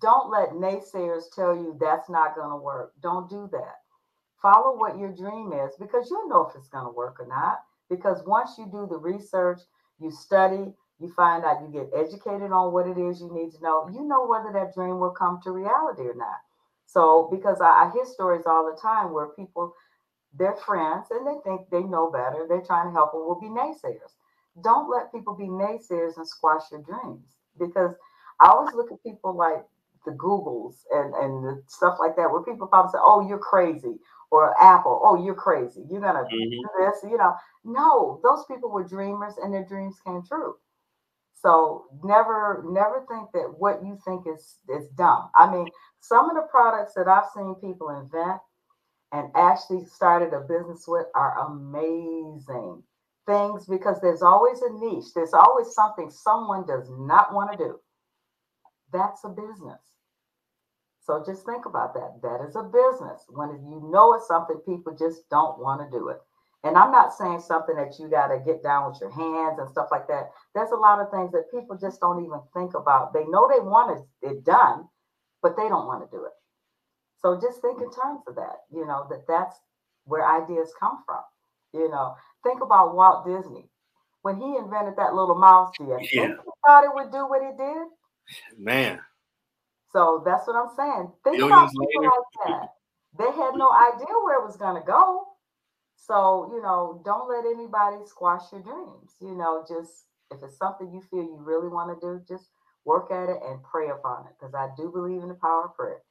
don't 0.00 0.30
let 0.30 0.50
naysayers 0.50 1.24
tell 1.34 1.54
you 1.54 1.76
that's 1.80 2.10
not 2.10 2.36
going 2.36 2.50
to 2.50 2.56
work. 2.56 2.92
Don't 3.02 3.28
do 3.30 3.48
that 3.52 3.76
follow 4.44 4.76
what 4.76 4.98
your 4.98 5.10
dream 5.10 5.54
is 5.54 5.74
because 5.80 6.10
you'll 6.10 6.28
know 6.28 6.46
if 6.46 6.54
it's 6.54 6.68
going 6.68 6.84
to 6.84 6.90
work 6.90 7.18
or 7.18 7.26
not. 7.26 7.60
Because 7.90 8.22
once 8.26 8.52
you 8.58 8.66
do 8.66 8.86
the 8.88 8.98
research, 8.98 9.60
you 10.00 10.10
study, 10.10 10.72
you 10.98 11.12
find 11.16 11.44
out, 11.44 11.60
you 11.62 11.68
get 11.68 11.90
educated 11.94 12.52
on 12.52 12.72
what 12.72 12.86
it 12.88 12.98
is 12.98 13.20
you 13.20 13.32
need 13.32 13.52
to 13.52 13.62
know, 13.62 13.88
you 13.92 14.02
know 14.04 14.26
whether 14.26 14.52
that 14.52 14.74
dream 14.74 15.00
will 15.00 15.10
come 15.10 15.40
to 15.42 15.50
reality 15.50 16.02
or 16.02 16.14
not. 16.14 16.40
So, 16.86 17.28
because 17.30 17.60
I, 17.60 17.66
I 17.86 17.90
hear 17.92 18.04
stories 18.04 18.44
all 18.46 18.64
the 18.64 18.80
time 18.80 19.12
where 19.12 19.28
people, 19.28 19.74
they're 20.38 20.56
friends 20.56 21.06
and 21.10 21.26
they 21.26 21.36
think 21.44 21.70
they 21.70 21.82
know 21.82 22.10
better, 22.10 22.46
they're 22.48 22.62
trying 22.62 22.88
to 22.88 22.92
help 22.92 23.12
them, 23.12 23.22
will 23.22 23.40
be 23.40 23.48
naysayers. 23.48 24.12
Don't 24.62 24.90
let 24.90 25.12
people 25.12 25.34
be 25.34 25.46
naysayers 25.48 26.16
and 26.16 26.26
squash 26.28 26.62
your 26.70 26.82
dreams 26.82 27.36
because 27.58 27.94
I 28.40 28.48
always 28.48 28.74
look 28.74 28.92
at 28.92 29.02
people 29.02 29.36
like 29.36 29.64
the 30.06 30.12
Googles 30.12 30.76
and, 30.92 31.14
and 31.14 31.62
stuff 31.68 31.96
like 31.98 32.16
that, 32.16 32.30
where 32.30 32.42
people 32.42 32.66
probably 32.66 32.90
say, 32.92 32.98
Oh, 33.00 33.26
you're 33.26 33.38
crazy, 33.38 33.96
or 34.34 34.60
Apple, 34.60 35.00
oh, 35.04 35.24
you're 35.24 35.34
crazy. 35.34 35.84
You're 35.90 36.00
gonna 36.00 36.24
mm-hmm. 36.24 36.50
do 36.50 36.68
this, 36.78 37.04
you 37.04 37.16
know. 37.16 37.34
No, 37.64 38.20
those 38.22 38.44
people 38.46 38.70
were 38.70 38.84
dreamers 38.84 39.34
and 39.42 39.52
their 39.52 39.64
dreams 39.64 39.96
came 40.04 40.22
true. 40.26 40.56
So 41.34 41.84
never, 42.02 42.64
never 42.66 43.04
think 43.08 43.28
that 43.32 43.54
what 43.58 43.84
you 43.84 43.98
think 44.04 44.26
is 44.26 44.56
is 44.68 44.88
dumb. 44.96 45.30
I 45.36 45.50
mean, 45.50 45.68
some 46.00 46.28
of 46.30 46.36
the 46.36 46.48
products 46.50 46.94
that 46.94 47.06
I've 47.06 47.30
seen 47.34 47.54
people 47.56 47.90
invent 47.90 48.40
and 49.12 49.30
actually 49.34 49.84
started 49.84 50.32
a 50.32 50.40
business 50.40 50.86
with 50.88 51.06
are 51.14 51.46
amazing 51.46 52.82
things 53.26 53.66
because 53.66 54.00
there's 54.00 54.22
always 54.22 54.60
a 54.62 54.72
niche. 54.72 55.14
There's 55.14 55.34
always 55.34 55.72
something 55.72 56.10
someone 56.10 56.66
does 56.66 56.88
not 56.90 57.32
want 57.32 57.52
to 57.52 57.58
do. 57.58 57.78
That's 58.92 59.24
a 59.24 59.28
business. 59.28 59.93
So 61.04 61.22
just 61.24 61.44
think 61.44 61.66
about 61.66 61.92
that. 61.94 62.20
That 62.22 62.40
is 62.48 62.56
a 62.56 62.62
business. 62.62 63.24
When 63.28 63.50
you 63.50 63.88
know 63.92 64.14
it's 64.14 64.26
something, 64.26 64.56
people 64.64 64.96
just 64.98 65.28
don't 65.28 65.60
want 65.60 65.80
to 65.84 65.98
do 65.98 66.08
it. 66.08 66.18
And 66.64 66.78
I'm 66.78 66.90
not 66.90 67.12
saying 67.12 67.40
something 67.40 67.76
that 67.76 67.98
you 67.98 68.08
got 68.08 68.28
to 68.28 68.40
get 68.40 68.62
down 68.62 68.90
with 68.90 68.98
your 68.98 69.10
hands 69.10 69.58
and 69.58 69.68
stuff 69.68 69.88
like 69.90 70.08
that. 70.08 70.30
There's 70.54 70.70
a 70.70 70.76
lot 70.76 70.98
of 70.98 71.10
things 71.10 71.30
that 71.32 71.50
people 71.50 71.76
just 71.76 72.00
don't 72.00 72.24
even 72.24 72.40
think 72.54 72.72
about. 72.72 73.12
They 73.12 73.24
know 73.26 73.46
they 73.46 73.60
want 73.60 74.00
it 74.22 74.44
done, 74.44 74.88
but 75.42 75.58
they 75.58 75.68
don't 75.68 75.86
want 75.86 76.08
to 76.08 76.16
do 76.16 76.24
it. 76.24 76.32
So 77.20 77.38
just 77.38 77.60
think 77.60 77.82
in 77.82 77.90
terms 77.92 78.22
of 78.26 78.34
that, 78.36 78.64
you 78.72 78.86
know, 78.86 79.06
that 79.10 79.26
that's 79.28 79.56
where 80.04 80.26
ideas 80.26 80.72
come 80.80 81.04
from. 81.04 81.20
You 81.74 81.90
know, 81.90 82.14
think 82.42 82.62
about 82.62 82.94
Walt 82.94 83.26
Disney. 83.26 83.68
When 84.22 84.40
he 84.40 84.56
invented 84.56 84.96
that 84.96 85.14
little 85.14 85.34
mouse, 85.34 85.72
you 85.78 85.98
yeah. 86.12 86.36
thought 86.64 86.84
it 86.84 86.94
would 86.94 87.12
do 87.12 87.28
what 87.28 87.42
it 87.42 87.58
did? 87.58 87.88
Man, 88.56 89.00
so 89.94 90.22
that's 90.26 90.46
what 90.48 90.56
I'm 90.56 90.74
saying. 90.76 91.12
Think 91.22 91.38
about 91.38 91.70
people 91.70 92.02
like 92.02 92.48
that. 92.48 92.68
They 93.16 93.30
had 93.30 93.54
no 93.54 93.70
idea 93.70 94.10
where 94.24 94.40
it 94.42 94.44
was 94.44 94.56
going 94.56 94.74
to 94.74 94.84
go. 94.84 95.22
So, 95.96 96.50
you 96.52 96.60
know, 96.60 97.00
don't 97.04 97.28
let 97.28 97.46
anybody 97.46 97.98
squash 98.06 98.50
your 98.50 98.60
dreams. 98.62 99.14
You 99.20 99.36
know, 99.36 99.64
just 99.68 100.06
if 100.32 100.42
it's 100.42 100.58
something 100.58 100.92
you 100.92 101.00
feel 101.10 101.22
you 101.22 101.38
really 101.38 101.68
want 101.68 101.94
to 101.94 102.06
do, 102.06 102.20
just 102.28 102.50
work 102.84 103.12
at 103.12 103.28
it 103.28 103.38
and 103.46 103.62
pray 103.62 103.88
upon 103.90 104.26
it 104.26 104.32
because 104.38 104.52
I 104.52 104.68
do 104.76 104.90
believe 104.90 105.22
in 105.22 105.28
the 105.28 105.38
power 105.40 105.66
of 105.66 105.76
prayer. 105.76 106.02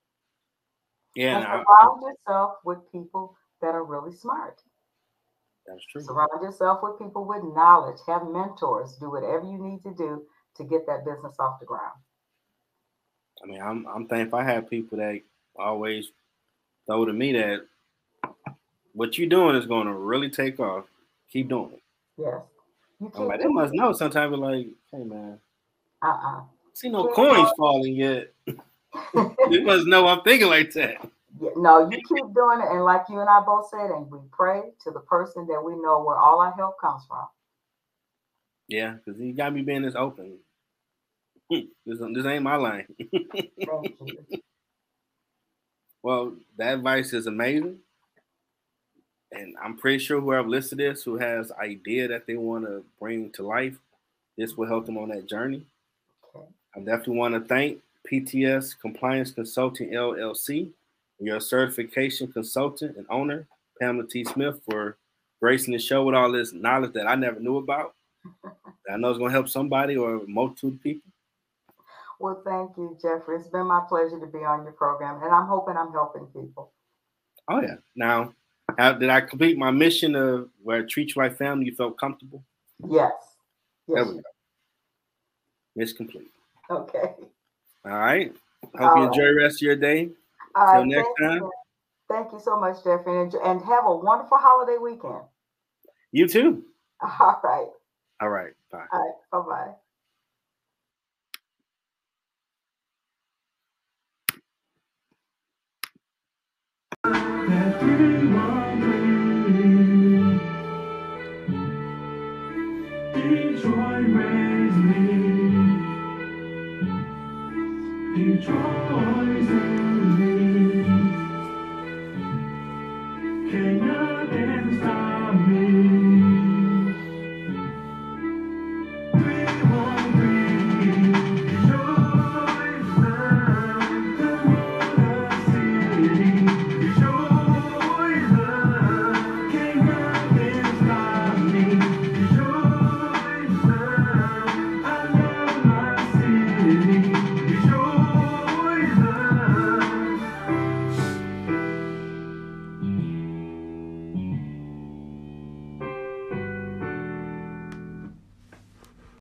Yeah, 1.16 1.36
and 1.36 1.44
and 1.44 1.46
I- 1.46 1.64
surround 1.64 2.02
yourself 2.02 2.54
with 2.64 2.80
people 2.92 3.36
that 3.62 3.76
are 3.76 3.84
really 3.84 4.14
smart. 4.16 4.62
that's 5.68 5.86
true. 5.88 6.02
Surround 6.02 6.42
yourself 6.42 6.80
with 6.82 6.98
people 7.00 7.26
with 7.28 7.44
knowledge. 7.54 8.00
Have 8.08 8.24
mentors. 8.28 8.96
Do 9.00 9.12
whatever 9.12 9.46
you 9.46 9.60
need 9.60 9.84
to 9.84 9.94
do 9.94 10.24
to 10.56 10.64
get 10.64 10.88
that 10.88 11.04
business 11.06 11.36
off 11.40 11.60
the 11.60 11.66
ground. 11.66 12.00
I 13.44 13.46
mean, 13.46 13.62
I'm 13.62 13.86
I'm 13.88 14.08
thankful 14.08 14.40
I 14.40 14.44
have 14.44 14.70
people 14.70 14.98
that 14.98 15.22
always 15.56 16.08
throw 16.86 17.06
to 17.06 17.14
me 17.14 17.34
that 17.34 17.66
what 18.94 19.18
you're 19.18 19.30
doing 19.30 19.56
is 19.56 19.66
going 19.66 19.88
to 19.88 19.94
really 19.94 20.30
take 20.30 20.60
off. 20.60 20.86
Keep 21.32 21.50
doing 21.50 21.72
it. 21.74 21.82
Yeah. 22.18 22.40
You 23.00 23.12
I'm 23.16 23.28
like, 23.28 23.42
they 23.42 23.48
must 23.48 23.74
know. 23.74 23.92
Sometimes 23.92 24.32
we're 24.32 24.38
like, 24.38 24.68
hey 24.92 25.04
man, 25.04 25.40
uh-uh. 26.02 26.42
see 26.74 26.90
no 26.90 27.08
Keep 27.08 27.16
coins 27.16 27.36
going. 27.36 27.54
falling 27.58 27.96
yet. 27.96 28.32
they 29.50 29.64
must 29.64 29.88
know 29.88 30.08
I'm 30.08 30.22
thinking 30.22 30.48
like 30.48 30.72
that. 30.74 31.10
Yeah, 31.42 31.50
no, 31.56 31.90
you 31.90 31.98
keep 31.98 32.34
doing 32.34 32.62
it. 32.62 32.68
And 32.70 32.84
like 32.84 33.06
you 33.10 33.20
and 33.20 33.28
I 33.30 33.42
both 33.42 33.68
said, 33.70 33.90
and 33.90 34.10
we 34.12 34.20
pray 34.32 34.62
to 34.84 34.92
the 34.92 35.00
person 35.00 35.48
that 35.48 35.62
we 35.62 35.74
know 35.74 36.04
where 36.04 36.18
all 36.18 36.40
our 36.40 36.54
help 36.54 36.80
comes 36.80 37.04
from. 37.08 37.26
Yeah, 38.68 38.94
because 39.04 39.20
you 39.20 39.34
got 39.34 39.54
me 39.54 39.64
being 39.64 39.82
this 39.82 39.96
open. 39.96 40.38
This, 41.86 42.00
this 42.00 42.26
ain't 42.26 42.44
my 42.44 42.56
line. 42.56 42.88
Well, 46.04 46.34
that 46.58 46.74
advice 46.76 47.14
is 47.14 47.28
amazing. 47.28 47.78
And 49.32 49.56
I'm 49.64 49.78
pretty 49.78 50.00
sure 50.00 50.20
whoever 50.20 50.48
listed 50.48 50.80
this, 50.80 51.02
who 51.02 51.18
has 51.18 51.52
idea 51.54 52.10
that 52.10 52.28
they 52.28 52.36
want 52.36 52.66
to 52.66 52.84
bring 53.00 53.32
to 53.32 53.48
life, 53.48 53.78
this 54.38 54.56
will 54.56 54.68
help 54.68 54.86
them 54.86 54.98
on 54.98 55.10
that 55.10 55.28
journey. 55.28 55.66
I 56.76 56.80
definitely 56.80 57.16
want 57.16 57.36
to 57.36 57.40
thank 57.40 57.80
PTS 58.12 58.78
Compliance 58.80 59.32
Consulting 59.32 59.92
LLC, 59.92 60.72
your 61.20 61.40
certification 61.40 62.32
consultant 62.32 62.98
and 62.98 63.06
owner, 63.10 63.48
Pamela 63.80 64.06
T. 64.06 64.26
Smith, 64.26 64.60
for 64.70 64.98
gracing 65.42 65.74
the 65.74 65.80
show 65.80 66.04
with 66.04 66.16
all 66.16 66.32
this 66.32 66.52
knowledge 66.52 66.94
that 66.94 67.08
I 67.08 67.16
never 67.16 67.40
knew 67.40 67.58
about. 67.58 67.96
I 68.92 68.98
know 68.98 69.10
it's 69.10 69.20
going 69.20 69.30
to 69.30 69.34
help 69.34 69.48
somebody 69.48 69.96
or 69.96 70.16
of 70.16 70.84
people. 70.84 71.13
Well, 72.24 72.42
thank 72.46 72.78
you, 72.78 72.98
Jeffrey. 73.02 73.36
It's 73.36 73.50
been 73.50 73.66
my 73.66 73.82
pleasure 73.90 74.18
to 74.18 74.26
be 74.28 74.46
on 74.46 74.64
your 74.64 74.72
program, 74.72 75.22
and 75.22 75.34
I'm 75.34 75.46
hoping 75.46 75.76
I'm 75.76 75.92
helping 75.92 76.26
people. 76.28 76.72
Oh, 77.50 77.62
yeah. 77.62 77.76
Now, 77.98 78.32
how, 78.78 78.94
did 78.94 79.10
I 79.10 79.20
complete 79.20 79.58
my 79.58 79.72
mission 79.72 80.16
of 80.16 80.50
where 80.62 80.84
I 80.84 80.86
treat 80.86 81.14
you 81.14 81.22
like 81.22 81.38
family? 81.38 81.66
You 81.66 81.76
felt 81.76 82.00
comfortable? 82.00 82.42
Yes. 82.88 83.12
There 83.90 83.98
Yes. 83.98 84.08
we 84.08 84.14
go. 84.14 84.22
Mission 85.76 85.98
complete. 85.98 86.32
Okay. 86.70 87.14
All 87.84 87.92
right. 87.92 88.34
Hope 88.64 88.80
All 88.80 88.96
you 88.96 89.02
right. 89.02 89.08
enjoy 89.08 89.26
the 89.26 89.42
rest 89.44 89.58
of 89.58 89.64
your 89.64 89.76
day. 89.76 90.10
All 90.56 90.66
right. 90.66 90.88
next 90.88 91.06
thank 91.06 91.20
time. 91.20 91.42
You. 91.42 91.52
Thank 92.08 92.32
you 92.32 92.40
so 92.40 92.58
much, 92.58 92.86
Jeffrey, 92.86 93.22
and, 93.22 93.34
and 93.34 93.62
have 93.64 93.86
a 93.86 93.94
wonderful 93.98 94.38
holiday 94.38 94.78
weekend. 94.78 95.24
You 96.14 96.30
too. 96.30 96.64
All 97.02 97.42
right. 97.44 97.68
All 98.22 98.30
right. 98.30 98.54
Bye. 98.72 98.86
All 98.94 99.00
right. 99.00 99.46
Bye 99.46 99.66
bye. 99.66 99.74
that 107.04 107.12
dream 107.14 107.26
of 107.26 107.38
me. 107.38 107.43
Detroit 113.14 114.08
raised 114.10 114.82
me. 114.90 115.06
Detroit 118.16 119.73